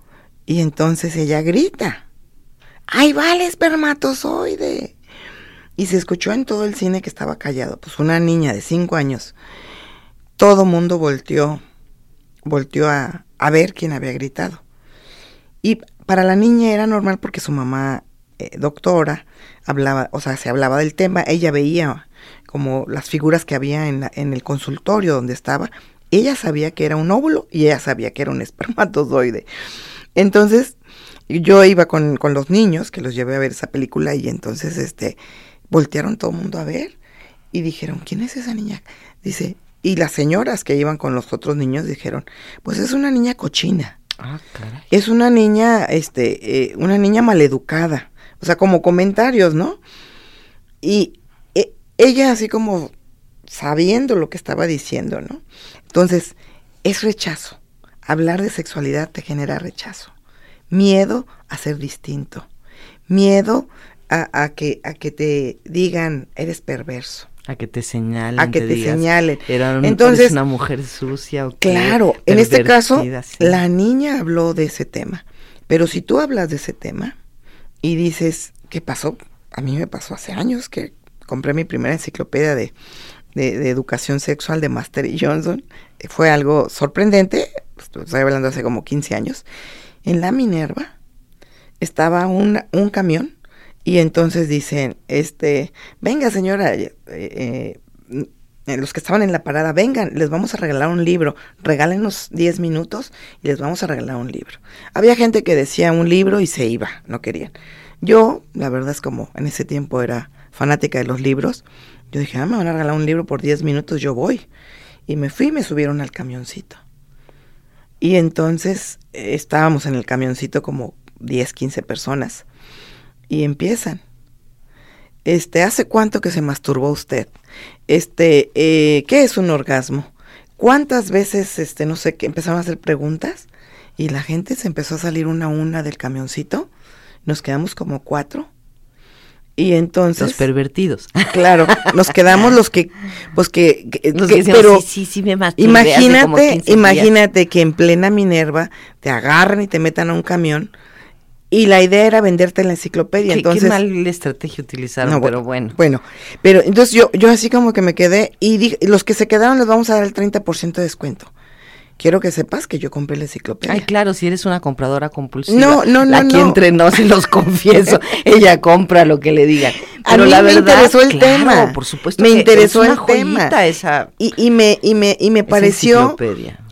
[0.46, 2.08] Y entonces ella grita.
[2.88, 4.95] ¡Ahí va el espermatozoide!
[5.76, 7.78] Y se escuchó en todo el cine que estaba callado.
[7.78, 9.34] Pues una niña de cinco años.
[10.36, 11.60] Todo mundo volteó,
[12.44, 14.62] volteó a, a ver quién había gritado.
[15.62, 18.04] Y para la niña era normal porque su mamá,
[18.38, 19.26] eh, doctora,
[19.64, 22.08] hablaba, o sea, se hablaba del tema, ella veía
[22.46, 25.70] como las figuras que había en, en el consultorio donde estaba.
[26.10, 29.44] Ella sabía que era un óvulo y ella sabía que era un espermatozoide.
[30.14, 30.76] Entonces,
[31.28, 34.78] yo iba con, con los niños, que los llevé a ver esa película, y entonces,
[34.78, 35.16] este,
[35.70, 36.98] voltearon todo el mundo a ver
[37.52, 38.82] y dijeron, ¿quién es esa niña?
[39.22, 42.24] Dice, y las señoras que iban con los otros niños dijeron,
[42.62, 44.00] pues es una niña cochina.
[44.18, 44.40] Ah,
[44.90, 48.10] Es una niña, este, eh, una niña maleducada.
[48.40, 49.80] O sea, como comentarios, ¿no?
[50.80, 51.20] Y
[51.54, 52.90] eh, ella así como
[53.46, 55.42] sabiendo lo que estaba diciendo, ¿no?
[55.82, 56.34] Entonces,
[56.82, 57.60] es rechazo.
[58.00, 60.12] Hablar de sexualidad te genera rechazo.
[60.68, 62.46] Miedo a ser distinto.
[63.08, 63.68] Miedo
[64.08, 67.28] a, que, a que te digan, eres perverso.
[67.46, 68.40] A que te señalen.
[68.40, 69.38] A que te, señalen.
[69.46, 71.48] Era Entonces, una mujer sucia.
[71.60, 73.04] claro, en este caso,
[73.38, 75.24] la niña habló de ese tema.
[75.66, 77.16] Pero si tú hablas de ese tema
[77.82, 79.16] y dices, ¿qué pasó?
[79.52, 80.92] A mí me pasó hace años que
[81.26, 82.72] compré mi primera enciclopedia de,
[83.34, 85.64] de, educación sexual de Master y Johnson.
[86.08, 89.44] Fue algo sorprendente, estoy hablando hace como 15 años.
[90.04, 90.96] En la Minerva
[91.80, 93.35] estaba un, un camión
[93.86, 97.78] y entonces dicen, este, venga señora, eh, eh,
[98.66, 102.58] los que estaban en la parada, vengan, les vamos a regalar un libro, regálenos 10
[102.58, 103.12] minutos
[103.44, 104.58] y les vamos a regalar un libro.
[104.92, 107.52] Había gente que decía un libro y se iba, no querían.
[108.00, 111.64] Yo, la verdad es como en ese tiempo era fanática de los libros,
[112.10, 114.48] yo dije, ah, me van a regalar un libro por 10 minutos, yo voy.
[115.06, 116.76] Y me fui y me subieron al camioncito.
[118.00, 122.46] Y entonces eh, estábamos en el camioncito como 10, 15 personas
[123.28, 124.00] y empiezan.
[125.24, 127.28] Este, ¿hace cuánto que se masturbó usted?
[127.88, 130.10] Este, eh, ¿qué es un orgasmo?
[130.56, 133.48] ¿Cuántas veces, este, no sé, que empezaron a hacer preguntas?
[133.96, 136.70] Y la gente se empezó a salir una a una del camioncito.
[137.24, 138.48] Nos quedamos como cuatro.
[139.56, 140.22] Y entonces.
[140.22, 141.08] Los pervertidos.
[141.32, 142.90] Claro, nos quedamos los que.
[143.34, 143.86] Pues que.
[144.14, 144.80] los que, pero.
[144.80, 150.08] Sí, sí, sí, me imagínate, imagínate que en plena Minerva te agarran y te metan
[150.08, 150.70] a un camión.
[151.48, 153.34] Y la idea era venderte la enciclopedia.
[153.34, 155.72] Qué, entonces, qué mal estrategia utilizaron, pero bueno.
[155.76, 156.02] Bueno,
[156.42, 159.58] pero entonces yo, yo así como que me quedé y dije, los que se quedaron
[159.58, 161.32] les vamos a dar el 30% de descuento
[161.96, 163.74] quiero que sepas que yo compré la enciclopedia.
[163.74, 165.58] Ay, claro, si eres una compradora compulsiva.
[165.58, 166.16] No, no, no.
[166.16, 167.98] Aquí entre nos se los confieso.
[168.24, 169.72] ella compra lo que le digan.
[170.08, 171.72] Pero a mí la me interesó el tema.
[171.72, 172.22] Por supuesto.
[172.22, 173.48] Me interesó el tema.
[173.66, 176.16] Esa, y, y, me, y me, y me pareció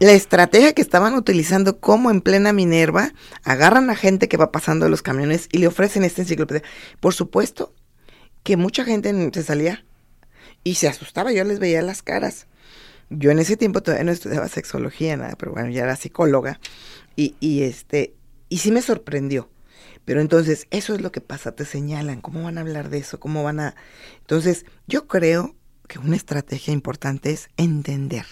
[0.01, 4.85] la estrategia que estaban utilizando como en plena Minerva, agarran a gente que va pasando
[4.85, 6.63] de los camiones y le ofrecen esta enciclopedia.
[7.01, 7.73] Por supuesto
[8.43, 9.85] que mucha gente se salía
[10.63, 12.47] y se asustaba, yo les veía las caras
[13.11, 16.61] yo en ese tiempo todavía no estudiaba sexología, nada, pero bueno, ya era psicóloga.
[17.17, 18.15] Y, y este,
[18.49, 19.51] y sí me sorprendió.
[20.05, 23.19] Pero entonces, eso es lo que pasa, te señalan, ¿cómo van a hablar de eso?
[23.19, 23.75] ¿Cómo van a...?
[24.21, 25.57] Entonces, yo creo
[25.89, 28.27] que una estrategia importante es entender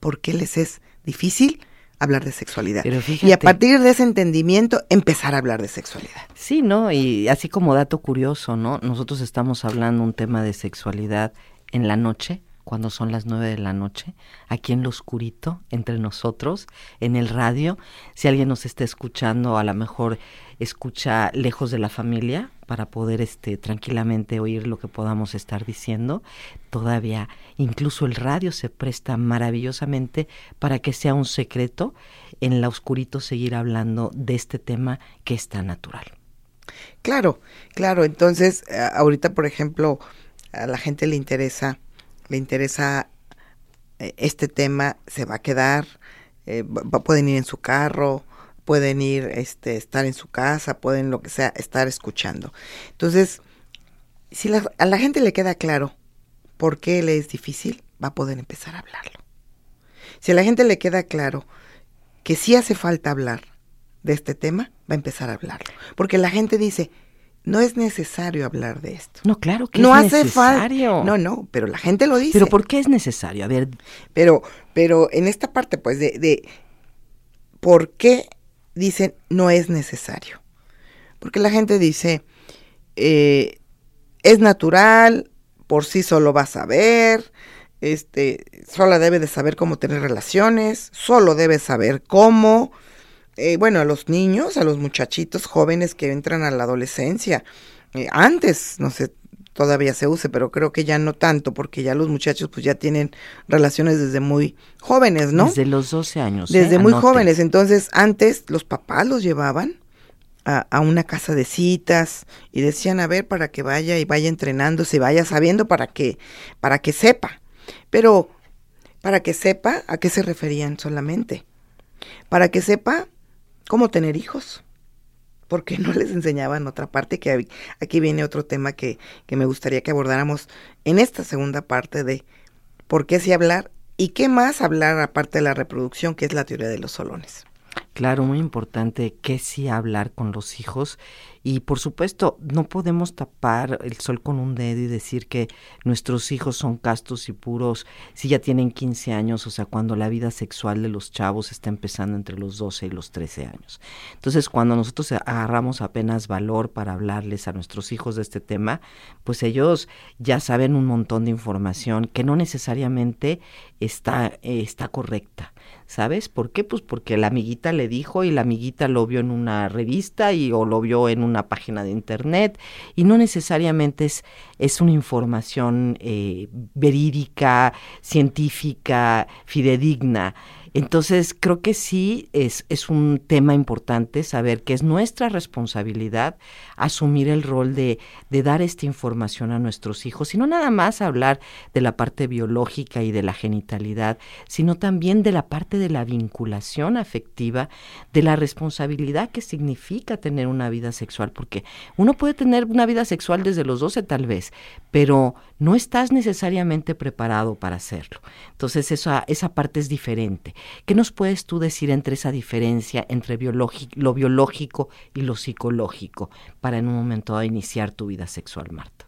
[0.00, 1.60] por qué les es difícil
[1.98, 2.84] hablar de sexualidad.
[2.84, 6.22] y a partir de ese entendimiento, empezar a hablar de sexualidad.
[6.34, 6.92] Sí, ¿no?
[6.92, 8.78] Y así como dato curioso, ¿no?
[8.82, 11.32] Nosotros estamos hablando un tema de sexualidad
[11.72, 14.14] en la noche, cuando son las nueve de la noche,
[14.48, 16.66] aquí en lo oscurito, entre nosotros,
[17.00, 17.78] en el radio.
[18.14, 20.18] Si alguien nos está escuchando, a lo mejor
[20.58, 26.22] escucha lejos de la familia para poder este, tranquilamente oír lo que podamos estar diciendo.
[26.70, 31.94] Todavía incluso el radio se presta maravillosamente para que sea un secreto
[32.40, 36.04] en la oscurito seguir hablando de este tema que es tan natural.
[37.02, 37.40] Claro,
[37.74, 38.04] claro.
[38.04, 39.98] Entonces, ahorita, por ejemplo,
[40.52, 41.78] a la gente le interesa
[42.28, 43.08] le interesa
[43.98, 45.86] eh, este tema, se va a quedar,
[46.46, 46.64] eh,
[47.04, 48.24] pueden ir en su carro,
[48.64, 52.52] pueden ir, este, estar en su casa, pueden lo que sea, estar escuchando.
[52.90, 53.40] Entonces,
[54.30, 55.94] si a la gente le queda claro
[56.56, 59.20] por qué le es difícil, va a poder empezar a hablarlo.
[60.20, 61.46] Si a la gente le queda claro
[62.22, 63.42] que sí hace falta hablar
[64.02, 65.72] de este tema, va a empezar a hablarlo.
[65.96, 66.90] Porque la gente dice,
[67.44, 69.20] no es necesario hablar de esto.
[69.24, 71.04] No, claro que no es hace necesario.
[71.04, 72.32] No, no, pero la gente lo dice.
[72.32, 73.44] Pero ¿por qué es necesario?
[73.44, 73.68] A ver.
[74.12, 76.48] Pero, pero en esta parte, pues, de, de
[77.60, 78.28] por qué
[78.74, 80.42] dicen no es necesario.
[81.18, 82.22] Porque la gente dice,
[82.96, 83.58] eh,
[84.22, 85.30] es natural,
[85.66, 87.32] por sí solo va a saber,
[87.80, 92.72] este, solo debe de saber cómo tener relaciones, solo debe saber cómo,
[93.36, 97.44] eh, bueno, a los niños, a los muchachitos jóvenes que entran a la adolescencia.
[97.94, 99.12] Eh, antes, no sé,
[99.52, 102.74] todavía se use, pero creo que ya no tanto, porque ya los muchachos pues ya
[102.74, 103.12] tienen
[103.48, 105.46] relaciones desde muy jóvenes, ¿no?
[105.46, 106.50] Desde los 12 años.
[106.50, 106.78] Desde ¿eh?
[106.78, 107.38] muy jóvenes.
[107.38, 109.80] Entonces, antes los papás los llevaban
[110.44, 114.28] a, a, una casa de citas y decían, a ver, para que vaya y vaya
[114.28, 116.18] entrenándose, vaya sabiendo para que,
[116.60, 117.40] para que sepa.
[117.90, 118.28] Pero,
[119.00, 121.44] para que sepa, ¿a qué se referían solamente?
[122.28, 123.06] Para que sepa
[123.68, 124.64] cómo tener hijos.
[125.48, 127.46] Porque no les enseñaban otra parte, que
[127.80, 130.48] aquí viene otro tema que, que me gustaría que abordáramos
[130.84, 132.24] en esta segunda parte de
[132.86, 136.44] por qué sí hablar y qué más hablar aparte de la reproducción, que es la
[136.44, 137.44] teoría de los solones.
[137.94, 140.98] Claro, muy importante que sí hablar con los hijos
[141.44, 145.46] y por supuesto no podemos tapar el sol con un dedo y decir que
[145.84, 150.08] nuestros hijos son castos y puros si ya tienen 15 años, o sea, cuando la
[150.08, 153.80] vida sexual de los chavos está empezando entre los 12 y los 13 años.
[154.14, 158.80] Entonces, cuando nosotros agarramos apenas valor para hablarles a nuestros hijos de este tema,
[159.22, 163.40] pues ellos ya saben un montón de información que no necesariamente
[163.78, 165.53] está, eh, está correcta.
[165.86, 166.64] ¿Sabes por qué?
[166.64, 170.50] Pues porque la amiguita le dijo y la amiguita lo vio en una revista y
[170.50, 172.58] o lo vio en una página de internet
[172.96, 174.24] y no necesariamente es,
[174.58, 180.34] es una información eh, verídica, científica, fidedigna.
[180.74, 186.36] Entonces, creo que sí es, es un tema importante saber que es nuestra responsabilidad
[186.76, 191.00] asumir el rol de, de dar esta información a nuestros hijos, y no nada más
[191.00, 191.38] hablar
[191.72, 196.04] de la parte biológica y de la genitalidad, sino también de la parte de la
[196.04, 197.68] vinculación afectiva,
[198.12, 201.62] de la responsabilidad que significa tener una vida sexual, porque
[201.96, 204.52] uno puede tener una vida sexual desde los 12 tal vez,
[204.90, 208.20] pero no estás necesariamente preparado para hacerlo.
[208.50, 210.54] Entonces, esa, esa parte es diferente.
[210.84, 213.38] ¿Qué nos puedes tú decir entre esa diferencia entre
[213.94, 219.06] lo biológico y lo psicológico para en un momento iniciar tu vida sexual, Marta?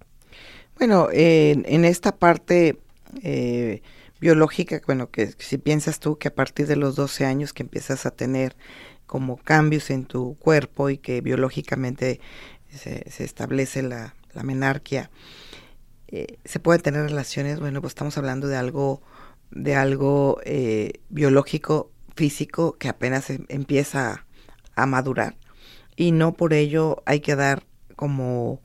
[0.78, 2.78] Bueno, en esta parte
[3.22, 3.82] eh,
[4.20, 8.06] biológica, bueno, que si piensas tú que a partir de los 12 años que empiezas
[8.06, 8.56] a tener
[9.06, 12.20] como cambios en tu cuerpo y que biológicamente
[12.70, 15.10] se, establece la, la menarquia,
[16.08, 19.02] eh, se pueden tener relaciones, bueno, pues estamos hablando de algo,
[19.50, 24.24] de algo eh, biológico, físico, que apenas em, empieza
[24.76, 25.36] a madurar.
[25.96, 27.64] Y no por ello hay que dar
[27.96, 28.60] como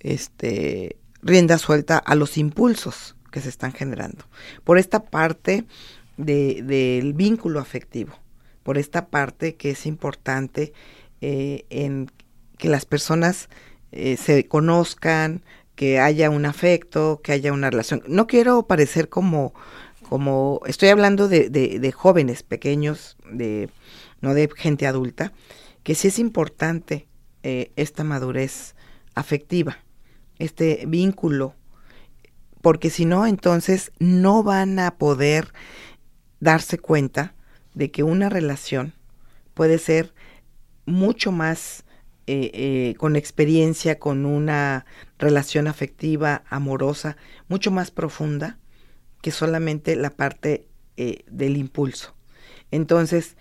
[0.00, 4.24] este rienda suelta a los impulsos que se están generando.
[4.62, 5.64] Por esta parte
[6.16, 8.14] del vínculo afectivo,
[8.62, 10.72] por esta parte que es importante
[11.20, 12.10] eh, en
[12.56, 13.48] que las personas
[13.90, 15.42] se conozcan,
[15.78, 18.02] que haya un afecto, que haya una relación.
[18.08, 19.54] No quiero parecer como,
[20.08, 23.70] como estoy hablando de, de, jóvenes pequeños, de,
[24.20, 25.32] no de gente adulta,
[25.84, 27.06] que sí es importante
[27.44, 28.74] eh, esta madurez
[29.14, 29.78] afectiva,
[30.40, 31.54] este vínculo,
[32.60, 35.52] porque si no, entonces no van a poder
[36.40, 37.36] darse cuenta
[37.74, 38.94] de que una relación
[39.54, 40.12] puede ser
[40.86, 41.84] mucho más
[42.26, 44.84] eh, eh, con experiencia, con una
[45.18, 47.16] relación afectiva, amorosa,
[47.48, 48.58] mucho más profunda
[49.20, 52.14] que solamente la parte eh, del impulso.
[52.70, 53.36] Entonces,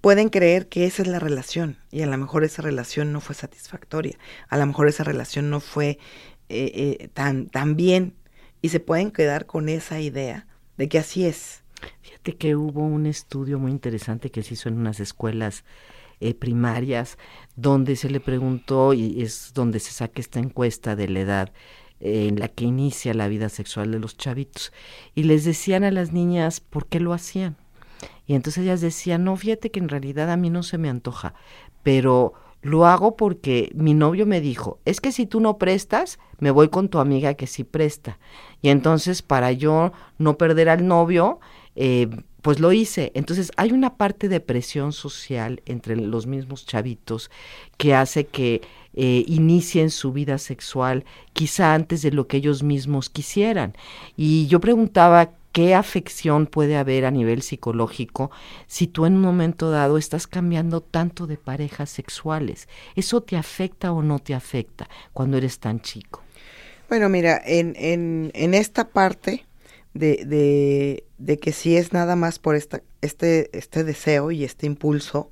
[0.00, 3.34] pueden creer que esa es la relación y a lo mejor esa relación no fue
[3.34, 5.98] satisfactoria, a lo mejor esa relación no fue
[7.14, 8.14] tan, tan bien
[8.62, 11.62] y se pueden quedar con esa idea de que así es.
[12.00, 15.64] Fíjate que hubo un estudio muy interesante que se hizo en unas escuelas
[16.20, 17.18] eh, primarias,
[17.56, 21.52] donde se le preguntó, y es donde se saca esta encuesta de la edad
[22.00, 24.72] eh, en la que inicia la vida sexual de los chavitos,
[25.14, 27.56] y les decían a las niñas por qué lo hacían.
[28.26, 31.34] Y entonces ellas decían, no, fíjate que en realidad a mí no se me antoja,
[31.82, 36.50] pero lo hago porque mi novio me dijo, es que si tú no prestas, me
[36.50, 38.18] voy con tu amiga que sí presta.
[38.62, 41.40] Y entonces para yo no perder al novio,
[41.76, 42.08] eh,
[42.42, 43.12] pues lo hice.
[43.14, 47.30] Entonces hay una parte de presión social entre los mismos chavitos
[47.76, 48.62] que hace que
[48.94, 53.74] eh, inicien su vida sexual quizá antes de lo que ellos mismos quisieran.
[54.16, 58.30] Y yo preguntaba qué afección puede haber a nivel psicológico
[58.66, 62.68] si tú en un momento dado estás cambiando tanto de parejas sexuales.
[62.94, 66.22] ¿Eso te afecta o no te afecta cuando eres tan chico?
[66.88, 69.44] Bueno, mira, en, en, en esta parte
[69.94, 74.66] de, de, de que si es nada más por esta, este, este deseo y este
[74.66, 75.30] impulso,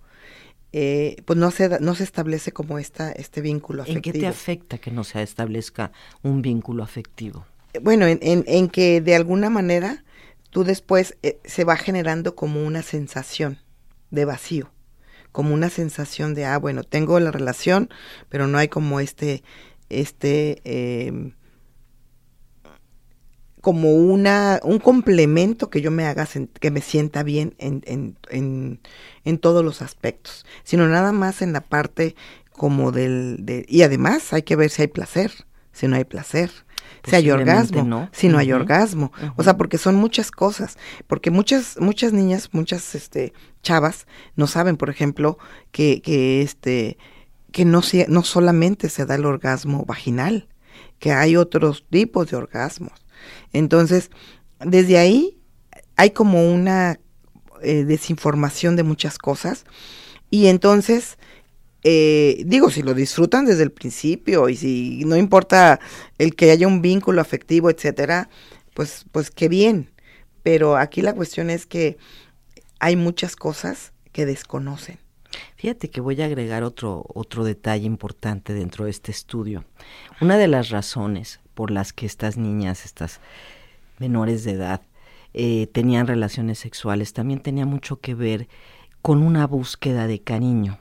[0.73, 3.99] eh, pues no se, no se establece como esta, este vínculo afectivo.
[3.99, 7.47] ¿En qué te afecta que no se establezca un vínculo afectivo?
[7.81, 10.05] Bueno, en, en, en que de alguna manera
[10.51, 13.59] tú después eh, se va generando como una sensación
[14.11, 14.71] de vacío,
[15.33, 17.91] como una sensación de, ah, bueno, tengo la relación,
[18.29, 19.43] pero no hay como este,
[19.89, 21.33] este, eh,
[23.67, 26.29] como una, un complemento que yo me haga,
[26.61, 28.79] que me sienta bien en, en, en,
[29.25, 32.15] en, todos los aspectos, sino nada más en la parte
[32.53, 33.39] como del...
[33.41, 35.33] De, y además hay que ver si hay placer,
[35.73, 36.53] si no hay placer,
[37.03, 41.77] si hay orgasmo, si no hay orgasmo, o sea, porque son muchas cosas, porque muchas
[41.81, 43.33] muchas niñas, muchas este
[43.65, 45.39] chavas no saben, por ejemplo,
[45.73, 46.99] que que este
[47.51, 50.47] que no no solamente se da el orgasmo vaginal,
[51.01, 53.06] que hay otros tipos de orgasmos
[53.53, 54.11] entonces,
[54.61, 55.39] desde ahí
[55.97, 56.99] hay como una
[57.63, 59.65] eh, desinformación de muchas cosas
[60.31, 61.19] y entonces,
[61.83, 65.81] eh, digo, si lo disfrutan desde el principio y si no importa
[66.19, 68.29] el que haya un vínculo afectivo, etcétera,
[68.75, 69.91] pues, pues qué bien.
[70.43, 71.97] Pero aquí la cuestión es que
[72.79, 74.99] hay muchas cosas que desconocen.
[75.57, 79.65] Fíjate que voy a agregar otro, otro detalle importante dentro de este estudio.
[80.21, 83.19] Una de las razones por las que estas niñas, estas
[83.99, 84.83] menores de edad,
[85.33, 88.47] eh, tenían relaciones sexuales, también tenía mucho que ver
[89.01, 90.79] con una búsqueda de cariño,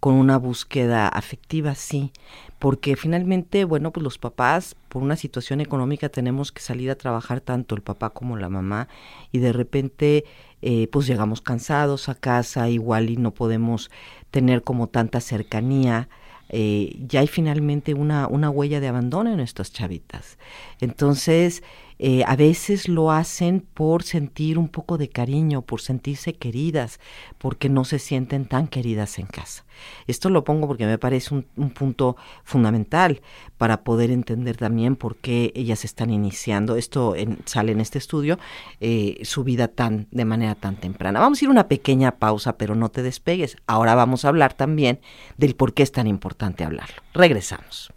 [0.00, 2.12] con una búsqueda afectiva, sí,
[2.58, 7.40] porque finalmente, bueno, pues los papás, por una situación económica, tenemos que salir a trabajar
[7.40, 8.88] tanto el papá como la mamá,
[9.30, 10.24] y de repente,
[10.62, 13.90] eh, pues llegamos cansados a casa, igual y no podemos
[14.32, 16.08] tener como tanta cercanía,
[16.48, 20.38] eh, ya hay finalmente una, una huella de abandono en estas chavitas.
[20.80, 21.62] Entonces,
[21.98, 27.00] eh, a veces lo hacen por sentir un poco de cariño, por sentirse queridas,
[27.38, 29.64] porque no se sienten tan queridas en casa.
[30.06, 33.20] Esto lo pongo porque me parece un, punto fundamental
[33.58, 38.38] para poder entender también por qué ellas están iniciando, esto sale en este estudio,
[38.80, 41.20] eh, su vida tan de manera tan temprana.
[41.20, 43.56] Vamos a ir a una pequeña pausa, pero no te despegues.
[43.66, 45.00] Ahora vamos a hablar también
[45.36, 46.96] del por qué es tan importante hablarlo.
[47.12, 47.90] Regresamos.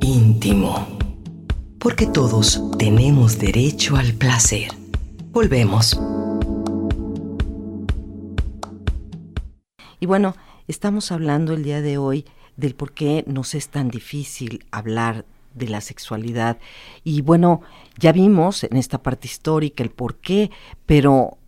[0.00, 0.95] Íntimo
[1.86, 4.72] porque todos tenemos derecho al placer.
[5.30, 5.96] Volvemos.
[10.00, 10.34] Y bueno,
[10.66, 12.24] estamos hablando el día de hoy
[12.56, 16.58] del por qué nos es tan difícil hablar de la sexualidad.
[17.04, 17.60] Y bueno,
[18.00, 20.50] ya vimos en esta parte histórica el por qué,
[20.86, 21.38] pero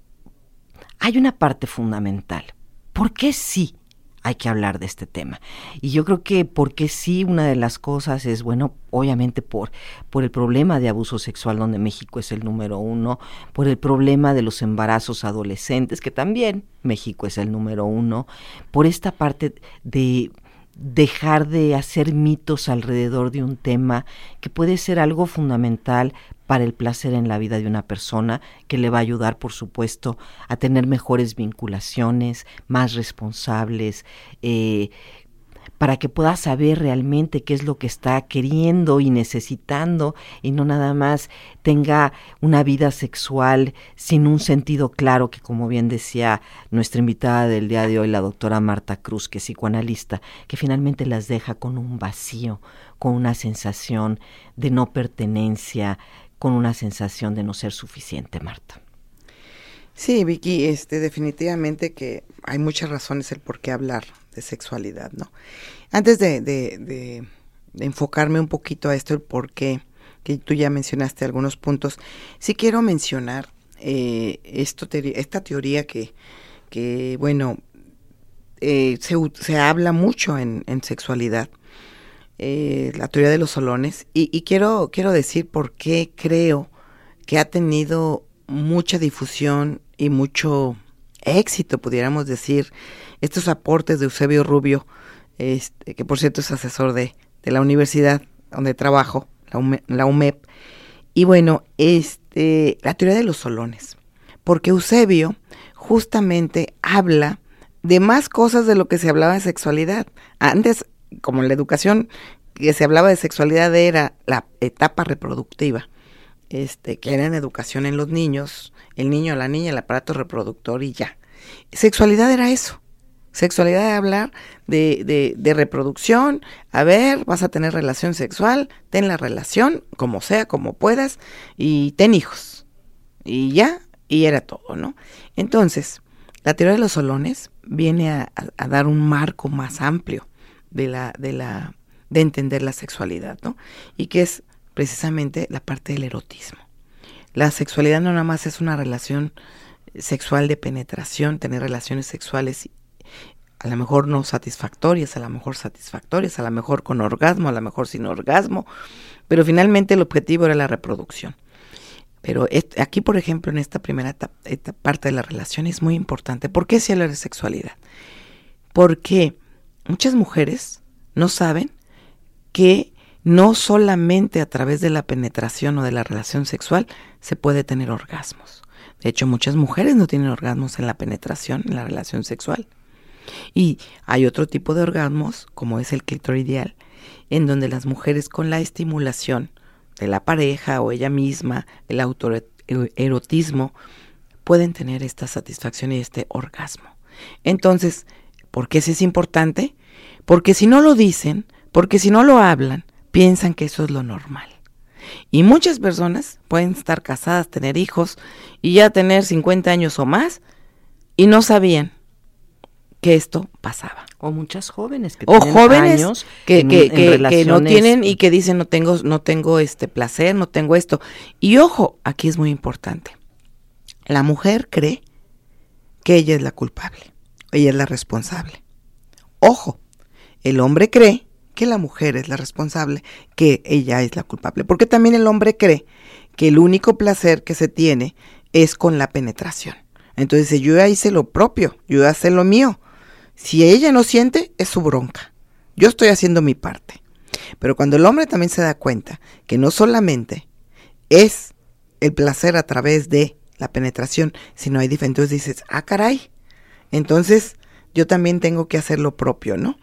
[1.00, 2.44] hay una parte fundamental.
[2.92, 3.74] ¿Por qué sí
[4.22, 5.40] hay que hablar de este tema?
[5.80, 9.70] Y yo creo que porque sí, una de las cosas es, bueno, obviamente por,
[10.10, 13.18] por el problema de abuso sexual, donde México es el número uno,
[13.52, 18.26] por el problema de los embarazos adolescentes, que también México es el número uno,
[18.70, 19.54] por esta parte
[19.84, 20.30] de
[20.78, 24.06] dejar de hacer mitos alrededor de un tema
[24.40, 26.14] que puede ser algo fundamental
[26.46, 29.52] para el placer en la vida de una persona, que le va a ayudar, por
[29.52, 30.16] supuesto,
[30.48, 34.06] a tener mejores vinculaciones, más responsables,
[34.40, 34.88] eh,
[35.78, 40.64] para que pueda saber realmente qué es lo que está queriendo y necesitando y no
[40.64, 41.30] nada más
[41.62, 47.68] tenga una vida sexual sin un sentido claro que como bien decía nuestra invitada del
[47.68, 51.78] día de hoy, la doctora Marta Cruz, que es psicoanalista, que finalmente las deja con
[51.78, 52.60] un vacío,
[52.98, 54.18] con una sensación
[54.56, 55.98] de no pertenencia,
[56.38, 58.80] con una sensación de no ser suficiente, Marta.
[59.94, 64.04] Sí, Vicky, este, definitivamente que hay muchas razones el por qué hablar
[64.42, 65.30] sexualidad, ¿no?
[65.90, 67.24] Antes de, de,
[67.78, 69.80] enfocarme un poquito a esto, el por qué,
[70.22, 71.98] que tú ya mencionaste algunos puntos,
[72.38, 73.48] sí quiero mencionar
[73.80, 76.12] eh, esto, esta teoría que,
[76.70, 77.58] que bueno,
[78.60, 81.48] eh, se, se, habla mucho en, en sexualidad,
[82.38, 86.68] eh, la teoría de los solones, y, y, quiero, quiero decir por qué creo
[87.26, 90.76] que ha tenido mucha difusión y mucho
[91.22, 92.72] éxito, pudiéramos decir,
[93.20, 94.86] estos aportes de Eusebio Rubio,
[95.38, 97.14] este, que por cierto es asesor de,
[97.44, 99.26] la universidad donde trabajo,
[99.86, 100.44] la, UMEP,
[101.14, 103.96] y bueno, este, la teoría de los solones,
[104.44, 105.34] porque Eusebio
[105.74, 107.40] justamente habla
[107.82, 110.06] de más cosas de lo que se hablaba de sexualidad.
[110.40, 110.84] Antes,
[111.22, 112.08] como en la educación
[112.52, 115.88] que se hablaba de sexualidad era la etapa reproductiva,
[116.50, 120.82] este, que era en educación en los niños, el niño, la niña, el aparato reproductor
[120.82, 121.18] y ya.
[121.72, 122.80] Sexualidad era eso.
[123.32, 124.32] Sexualidad de hablar
[124.66, 126.42] de, de, de, reproducción,
[126.72, 131.20] a ver, vas a tener relación sexual, ten la relación, como sea, como puedas,
[131.56, 132.66] y ten hijos.
[133.24, 134.96] Y ya, y era todo, ¿no?
[135.36, 136.02] Entonces,
[136.42, 140.26] la teoría de los solones viene a, a, a, dar un marco más amplio
[140.70, 141.74] de la, de la,
[142.10, 143.56] de entender la sexualidad, ¿no?
[143.96, 144.42] Y que es
[144.78, 146.60] precisamente la parte del erotismo.
[147.34, 149.32] La sexualidad no nada más es una relación
[149.96, 152.70] sexual de penetración, tener relaciones sexuales
[153.58, 157.52] a lo mejor no satisfactorias, a lo mejor satisfactorias, a lo mejor con orgasmo, a
[157.52, 158.66] lo mejor sin orgasmo,
[159.26, 161.34] pero finalmente el objetivo era la reproducción.
[162.22, 164.14] Pero aquí, por ejemplo, en esta primera
[164.44, 166.48] esta parte de la relación es muy importante.
[166.48, 167.72] ¿Por qué se habla de sexualidad?
[168.72, 169.36] Porque
[169.88, 170.82] muchas mujeres
[171.16, 171.72] no saben
[172.52, 172.92] que
[173.28, 176.86] no solamente a través de la penetración o de la relación sexual
[177.20, 178.62] se puede tener orgasmos.
[179.02, 182.66] De hecho, muchas mujeres no tienen orgasmos en la penetración, en la relación sexual.
[183.52, 186.74] Y hay otro tipo de orgasmos, como es el clitoridial,
[187.28, 189.50] en donde las mujeres con la estimulación
[190.00, 193.74] de la pareja o ella misma, el autoerotismo,
[194.42, 196.88] pueden tener esta satisfacción y este orgasmo.
[197.44, 198.06] Entonces,
[198.50, 199.74] ¿por qué eso es importante?
[200.24, 204.02] Porque si no lo dicen, porque si no lo hablan, piensan que eso es lo
[204.02, 204.48] normal.
[205.30, 208.18] Y muchas personas pueden estar casadas, tener hijos
[208.62, 210.40] y ya tener 50 años o más
[211.16, 211.92] y no sabían
[213.00, 214.06] que esto pasaba.
[214.18, 218.58] O muchas jóvenes que o jóvenes años que, que, que, no tienen y que dicen
[218.58, 221.00] no tengo, no tengo este placer, no tengo esto.
[221.38, 223.12] Y ojo, aquí es muy importante.
[224.06, 225.02] La mujer cree
[226.02, 227.12] que ella es la culpable,
[227.52, 228.64] ella es la responsable.
[229.38, 229.78] Ojo,
[230.42, 231.27] el hombre cree
[231.58, 233.02] que la mujer es la responsable,
[233.34, 234.62] que ella es la culpable.
[234.62, 235.86] Porque también el hombre cree
[236.36, 238.14] que el único placer que se tiene
[238.52, 239.74] es con la penetración.
[240.14, 242.78] Entonces yo ya hice lo propio, yo ya hice lo mío.
[243.34, 245.32] Si ella no siente, es su bronca.
[245.74, 247.02] Yo estoy haciendo mi parte.
[247.58, 250.46] Pero cuando el hombre también se da cuenta que no solamente
[251.10, 251.54] es
[251.98, 256.30] el placer a través de la penetración, sino hay diferentes, entonces dices, ah, caray,
[256.92, 257.56] entonces
[257.94, 259.76] yo también tengo que hacer lo propio, ¿no?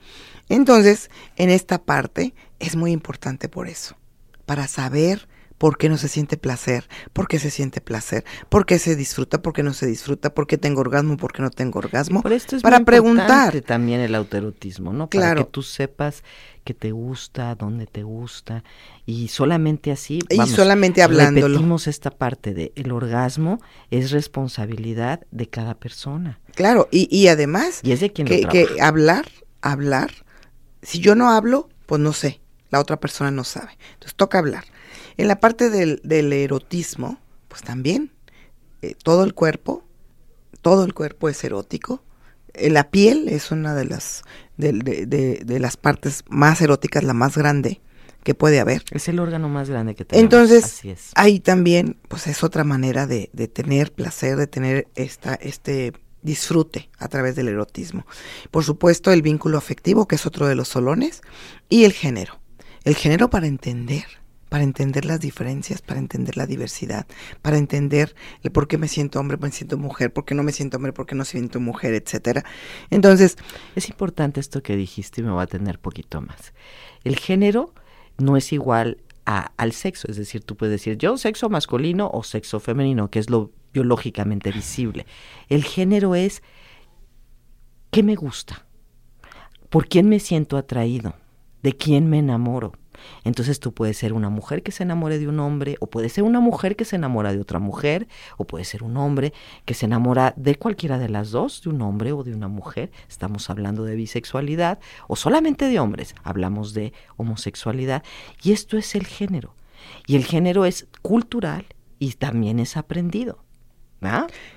[0.49, 3.97] Entonces, en esta parte es muy importante por eso,
[4.45, 5.27] para saber
[5.57, 9.41] por qué no se siente placer, por qué se siente placer, por qué se disfruta,
[9.41, 12.21] por qué no se disfruta, por qué tengo orgasmo, por qué no tengo orgasmo.
[12.21, 13.59] Por esto es para preguntar.
[13.61, 15.09] también el autoerotismo, ¿no?
[15.09, 15.35] Claro.
[15.35, 16.23] Para que tú sepas
[16.63, 18.63] que te gusta, dónde te gusta
[19.05, 20.19] y solamente así.
[20.35, 21.47] Vamos, y solamente hablándolo.
[21.47, 26.39] Repetimos esta parte de el orgasmo es responsabilidad de cada persona.
[26.53, 29.25] Claro, y, y además y es de quien que, que hablar,
[29.61, 30.24] hablar
[30.86, 33.77] si yo no hablo, pues no sé, la otra persona no sabe.
[33.93, 34.65] Entonces toca hablar.
[35.17, 35.99] En la parte del,
[36.33, 38.11] erotismo, pues también,
[38.81, 39.83] eh, todo el cuerpo,
[40.61, 42.03] todo el cuerpo es erótico.
[42.53, 44.23] Eh, la piel es una de las,
[44.57, 47.81] de, las partes más eróticas, la más grande
[48.23, 48.83] que puede haber.
[48.91, 50.23] Es el órgano más grande que tenemos.
[50.23, 50.81] Entonces,
[51.15, 55.93] ahí también, pues es otra manera de, de tener placer, de tener esta, este
[56.26, 58.05] disfrute a través del erotismo.
[58.51, 61.21] Por supuesto, el vínculo afectivo, que es otro de los solones,
[61.69, 62.39] y el género.
[62.84, 64.05] El género para entender,
[64.49, 67.05] para entender las diferencias, para entender la diversidad,
[67.41, 70.36] para entender el por qué me siento hombre, por qué me siento mujer, por qué
[70.36, 72.43] no me siento hombre, por qué no siento mujer, etcétera.
[72.89, 73.38] Entonces,
[73.76, 76.53] es importante esto que dijiste y me va a tener poquito más.
[77.03, 77.73] El género
[78.17, 82.23] no es igual a, al sexo, es decir, tú puedes decir yo sexo masculino o
[82.23, 85.05] sexo femenino, que es lo biológicamente visible.
[85.49, 86.41] El género es
[87.91, 88.65] qué me gusta,
[89.69, 91.15] por quién me siento atraído,
[91.61, 92.71] de quién me enamoro.
[93.26, 96.23] Entonces tú puedes ser una mujer que se enamore de un hombre, o puede ser
[96.23, 98.07] una mujer que se enamora de otra mujer,
[98.38, 99.34] o puede ser un hombre
[99.65, 102.91] que se enamora de cualquiera de las dos, de un hombre o de una mujer.
[103.09, 108.03] Estamos hablando de bisexualidad, o solamente de hombres, hablamos de homosexualidad.
[108.41, 109.53] Y esto es el género.
[110.07, 111.65] Y el género es cultural
[111.99, 113.44] y también es aprendido.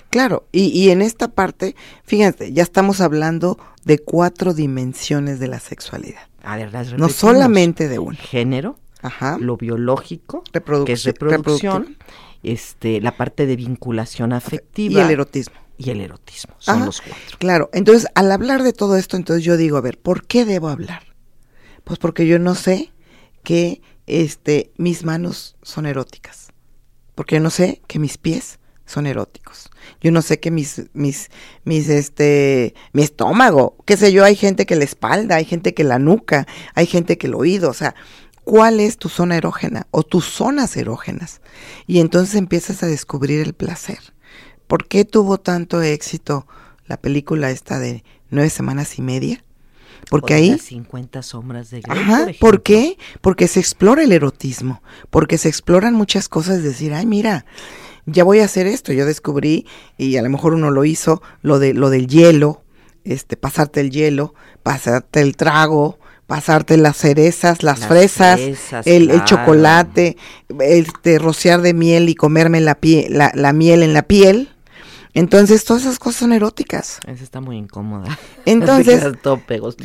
[0.09, 6.21] Claro, y, en esta parte, fíjense, ya estamos hablando de cuatro dimensiones de la sexualidad.
[6.41, 8.17] A ver, las no solamente de una.
[8.17, 8.77] Género,
[9.39, 10.43] lo biológico,
[10.85, 11.97] que es reproducción,
[12.41, 15.01] este, la parte de vinculación afectiva.
[15.01, 15.55] Y el erotismo.
[15.77, 17.37] Y el erotismo, son los cuatro.
[17.37, 20.67] Claro, entonces al hablar de todo esto, entonces yo digo, a ver, ¿por qué debo
[20.67, 21.03] hablar?
[21.85, 22.91] Pues porque yo no sé
[23.43, 26.47] que este, mis manos son eróticas.
[27.15, 28.58] Porque yo no sé que mis pies
[28.89, 29.69] son eróticos.
[30.01, 31.29] Yo no sé que mis, mis,
[31.63, 35.83] mis, este, mi estómago, qué sé yo, hay gente que la espalda, hay gente que
[35.83, 37.93] la nuca, hay gente que el oído, o sea,
[38.43, 41.41] ¿cuál es tu zona erógena o tus zonas erógenas?
[41.85, 43.99] Y entonces empiezas a descubrir el placer.
[44.65, 46.47] ¿Por qué tuvo tanto éxito
[46.87, 49.43] la película esta de nueve semanas y media?
[50.09, 50.57] Porque ahí...
[50.57, 52.97] 50 sombras de Grey, Ajá, por, qué?
[53.21, 54.81] Porque se explora el erotismo,
[55.11, 57.45] porque se exploran muchas cosas, decir, ay, mira,
[58.11, 58.93] ya voy a hacer esto.
[58.93, 59.65] Yo descubrí,
[59.97, 62.63] y a lo mejor uno lo hizo, lo, de, lo del hielo,
[63.03, 64.33] este, pasarte el hielo,
[64.63, 68.39] pasarte el trago, pasarte las cerezas, las, fresas,
[68.85, 70.15] el, chocolate,
[70.59, 72.77] este, rociar de miel y comerme la,
[73.09, 74.49] la, la miel en la piel.
[75.13, 76.99] Entonces, todas esas cosas son eróticas.
[77.07, 78.17] Esa está muy incómoda.
[78.45, 79.03] Entonces,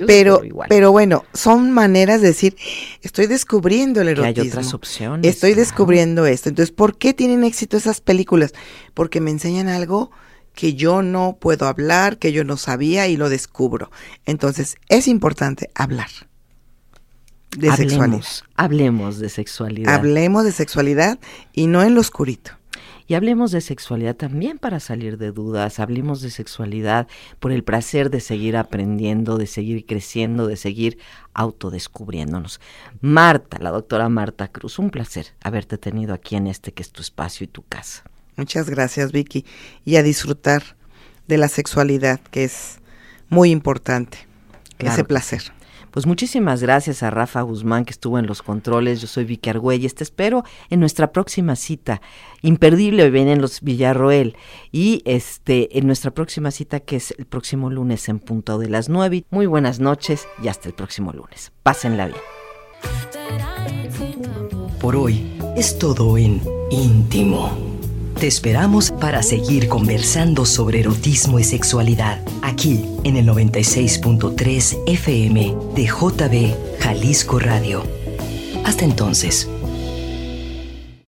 [0.07, 2.57] pero, pero bueno, son maneras de decir,
[3.03, 4.43] estoy descubriendo el erotismo.
[4.43, 5.35] hay otras opciones.
[5.35, 6.49] Estoy descubriendo esto.
[6.51, 8.53] Entonces, ¿por qué tienen éxito esas películas?
[8.93, 10.11] Porque me enseñan algo
[10.55, 13.91] que yo no puedo hablar, que yo no sabía y lo descubro.
[14.27, 16.11] Entonces, es importante hablar
[17.57, 18.25] de sexualidad.
[18.57, 19.95] Hablemos de sexualidad.
[19.95, 21.18] Hablemos de sexualidad
[21.53, 22.53] y no en lo oscurito.
[23.07, 27.07] Y hablemos de sexualidad también para salir de dudas, hablemos de sexualidad
[27.38, 30.98] por el placer de seguir aprendiendo, de seguir creciendo, de seguir
[31.34, 32.61] autodescubriéndonos.
[33.02, 37.02] Marta, la doctora Marta Cruz, un placer haberte tenido aquí en este que es tu
[37.02, 38.05] espacio y tu casa.
[38.36, 39.44] Muchas gracias Vicky
[39.84, 40.62] y a disfrutar
[41.28, 42.80] de la sexualidad que es
[43.28, 44.18] muy importante,
[44.78, 45.42] ese placer.
[45.95, 49.01] Pues muchísimas gracias a Rafa Guzmán que estuvo en los controles.
[49.01, 49.95] Yo soy Vicky Argüelles.
[49.95, 52.03] Te espero en nuestra próxima cita.
[52.42, 54.36] Imperdible vienen los Villarroel.
[54.72, 58.88] Y este, en nuestra próxima cita, que es el próximo lunes en punto de las
[58.88, 59.24] nueve.
[59.30, 61.53] Muy buenas noches y hasta el próximo lunes.
[61.62, 62.18] Pásenla bien.
[64.80, 66.42] Por hoy es todo en
[66.72, 67.74] íntimo.
[68.18, 75.86] Te esperamos para seguir conversando sobre erotismo y sexualidad aquí en el 96.3 FM de
[75.86, 77.82] JB Jalisco Radio.
[78.64, 79.48] Hasta entonces.